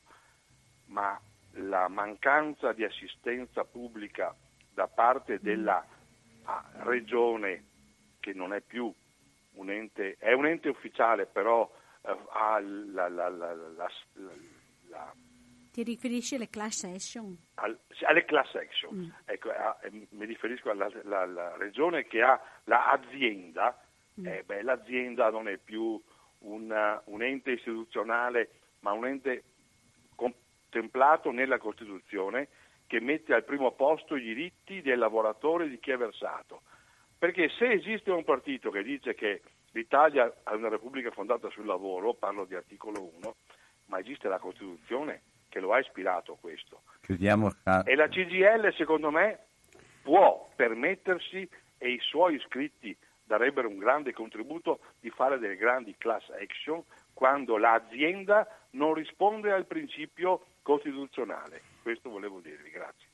[0.87, 1.21] ma
[1.53, 4.35] la mancanza di assistenza pubblica
[4.73, 5.85] da parte della
[6.45, 7.65] ah, regione,
[8.21, 8.93] che non è più
[9.55, 11.71] un ente, è un ente ufficiale, però
[12.03, 13.53] eh, ha la, la, la,
[14.89, 15.15] la,
[15.73, 17.37] Ti riferisci alle class action?
[17.55, 19.11] Al, alle class action, mm.
[19.25, 23.88] ecco, a, eh, mi riferisco alla, regione che ha l'azienda, mm.
[24.25, 26.01] Eh, beh, l'azienda non è più
[26.41, 28.51] una, un ente istituzionale,
[28.81, 29.45] ma un ente
[30.15, 32.49] contemplato nella Costituzione
[32.87, 36.63] che mette al primo posto i diritti del lavoratore di chi è versato.
[37.19, 39.43] Perché se esiste un partito che dice che
[39.73, 43.35] l'Italia è una repubblica fondata sul lavoro, parlo di articolo 1,
[43.87, 46.83] ma esiste la Costituzione che lo ha ispirato questo.
[47.03, 47.51] Chiudiamo.
[47.85, 49.39] E la CGL secondo me
[50.03, 52.97] può permettersi e i suoi iscritti
[53.29, 56.83] darebbero un grande contributo di fare delle grandi class action
[57.13, 61.61] quando l'azienda non risponde al principio costituzionale.
[61.83, 63.07] Questo volevo dirvi, grazie.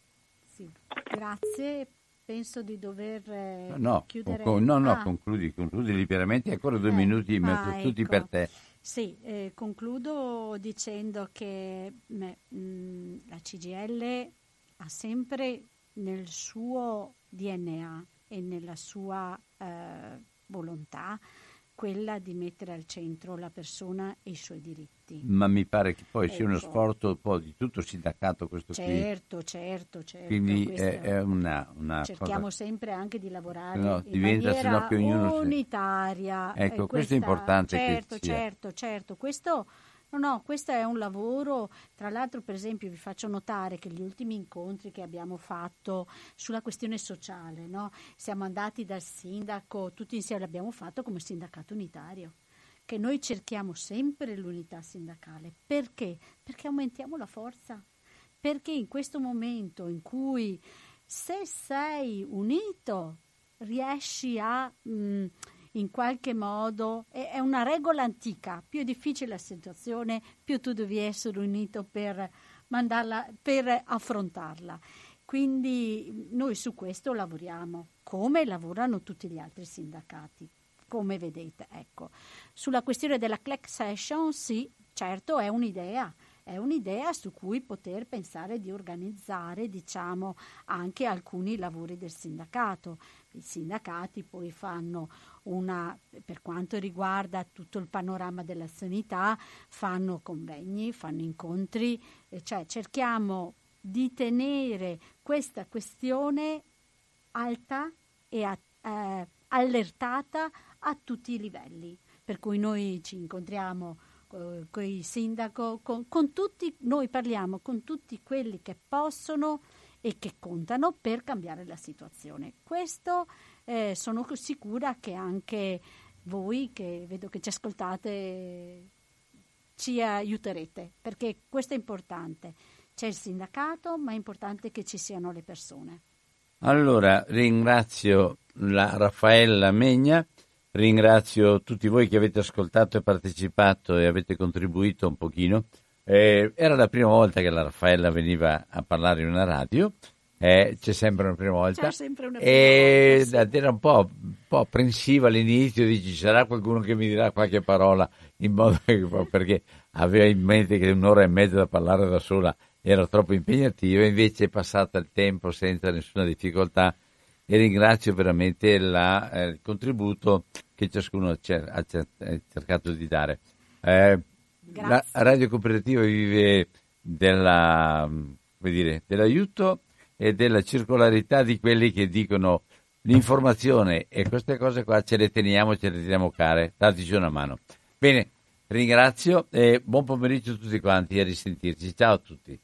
[0.44, 0.70] Sì,
[1.10, 1.86] grazie.
[2.24, 4.44] Penso di dover eh, no, chiudere.
[4.44, 5.02] Con, no, no, ah.
[5.02, 8.10] concludi, concludi liberamente, ancora due eh, minuti mezzo, ah, tutti ecco.
[8.10, 8.48] per te.
[8.80, 14.30] Sì, eh, concludo dicendo che mh, mm, la CGL
[14.76, 15.62] ha sempre
[15.94, 21.18] nel suo DNA e nella sua eh, volontà
[21.74, 25.22] quella di mettere al centro la persona e i suoi diritti.
[25.24, 26.34] Ma mi pare che poi ecco.
[26.34, 26.66] sia uno Ecco.
[26.68, 30.26] sforzo un po' di tutto il sindacato questo Certo, certo, certo.
[30.28, 30.40] qui.
[30.40, 32.64] Quindi è, è una, una cerchiamo cosa...
[32.64, 36.54] sempre anche di lavorare No, in diventa maniera ognuno unitaria.
[36.56, 39.16] Ecco, Eh, questo è importante che Certo, certo, certo.
[39.16, 39.66] Questo,
[40.18, 44.00] no, no, questo è un lavoro, tra l'altro per esempio vi faccio notare che gli
[44.00, 47.90] ultimi incontri che abbiamo fatto sulla questione sociale, no?
[48.16, 52.34] siamo andati dal sindaco, tutti insieme l'abbiamo fatto come sindacato unitario
[52.84, 55.54] che noi cerchiamo sempre l'unità sindacale.
[55.66, 56.18] Perché?
[56.42, 57.82] Perché aumentiamo la forza.
[58.38, 60.60] Perché in questo momento in cui
[61.02, 63.20] se sei unito
[63.58, 65.26] riesci a mh,
[65.76, 70.98] in qualche modo è, una regola antica, più è difficile la situazione, più tu devi
[70.98, 72.30] essere unito per
[72.68, 74.78] mandarla per affrontarla.
[75.24, 80.48] Quindi noi su questo lavoriamo, come lavorano tutti gli altri sindacati,
[80.86, 82.10] come vedete, ecco.
[82.52, 86.14] Sulla questione della class session, sì, certo è un'idea,
[86.44, 92.98] è un'idea su cui poter pensare di organizzare, diciamo, anche alcuni lavori del sindacato.
[93.32, 95.08] I sindacati poi fanno
[95.44, 99.36] una, per quanto riguarda tutto il panorama della sanità,
[99.68, 102.00] fanno convegni, fanno incontri,
[102.42, 106.62] cioè cerchiamo di tenere questa questione
[107.32, 107.90] alta
[108.28, 110.50] e a- eh, allertata
[110.80, 111.96] a tutti i livelli.
[112.22, 113.98] Per cui noi ci incontriamo
[114.70, 119.60] con il sindaco, con, con tutti, noi parliamo con tutti quelli che possono
[120.00, 122.54] e che contano per cambiare la situazione.
[122.62, 123.26] Questo
[123.64, 125.80] eh, sono sicura che anche
[126.24, 128.88] voi, che vedo che ci ascoltate,
[129.76, 132.54] ci aiuterete, perché questo è importante.
[132.94, 136.02] C'è il sindacato, ma è importante che ci siano le persone.
[136.58, 140.26] Allora, ringrazio la Raffaella Megna,
[140.74, 145.64] ringrazio tutti voi che avete ascoltato e partecipato e avete contribuito un pochino.
[146.04, 149.92] Eh, era la prima volta che la Raffaella veniva a parlare in una radio,
[150.36, 151.90] eh, c'è sempre una prima volta.
[151.90, 153.56] Sempre una prima e volta, sì.
[153.56, 157.62] era un po', un po' apprensiva all'inizio, dici ci sarà qualcuno che mi dirà qualche
[157.62, 162.18] parola in modo che, perché aveva in mente che un'ora e mezza da parlare da
[162.18, 166.94] sola era troppo impegnativa, invece è passata il tempo senza nessuna difficoltà
[167.46, 170.44] e ringrazio veramente la, eh, il contributo
[170.74, 173.38] che ciascuno ha, cer- ha cer- ha cercato di dare.
[173.80, 174.18] Eh,
[174.74, 175.04] la.
[175.12, 176.68] Radio Cooperativa vive
[177.00, 178.08] della,
[178.58, 179.80] dire, dell'aiuto
[180.16, 182.62] e della circolarità di quelli che dicono
[183.02, 187.58] l'informazione e queste cose qua ce le teniamo, ce le teniamo care, dateci una mano.
[187.98, 188.30] Bene,
[188.68, 191.94] ringrazio e buon pomeriggio a tutti quanti e a risentirci.
[191.94, 192.58] Ciao a tutti.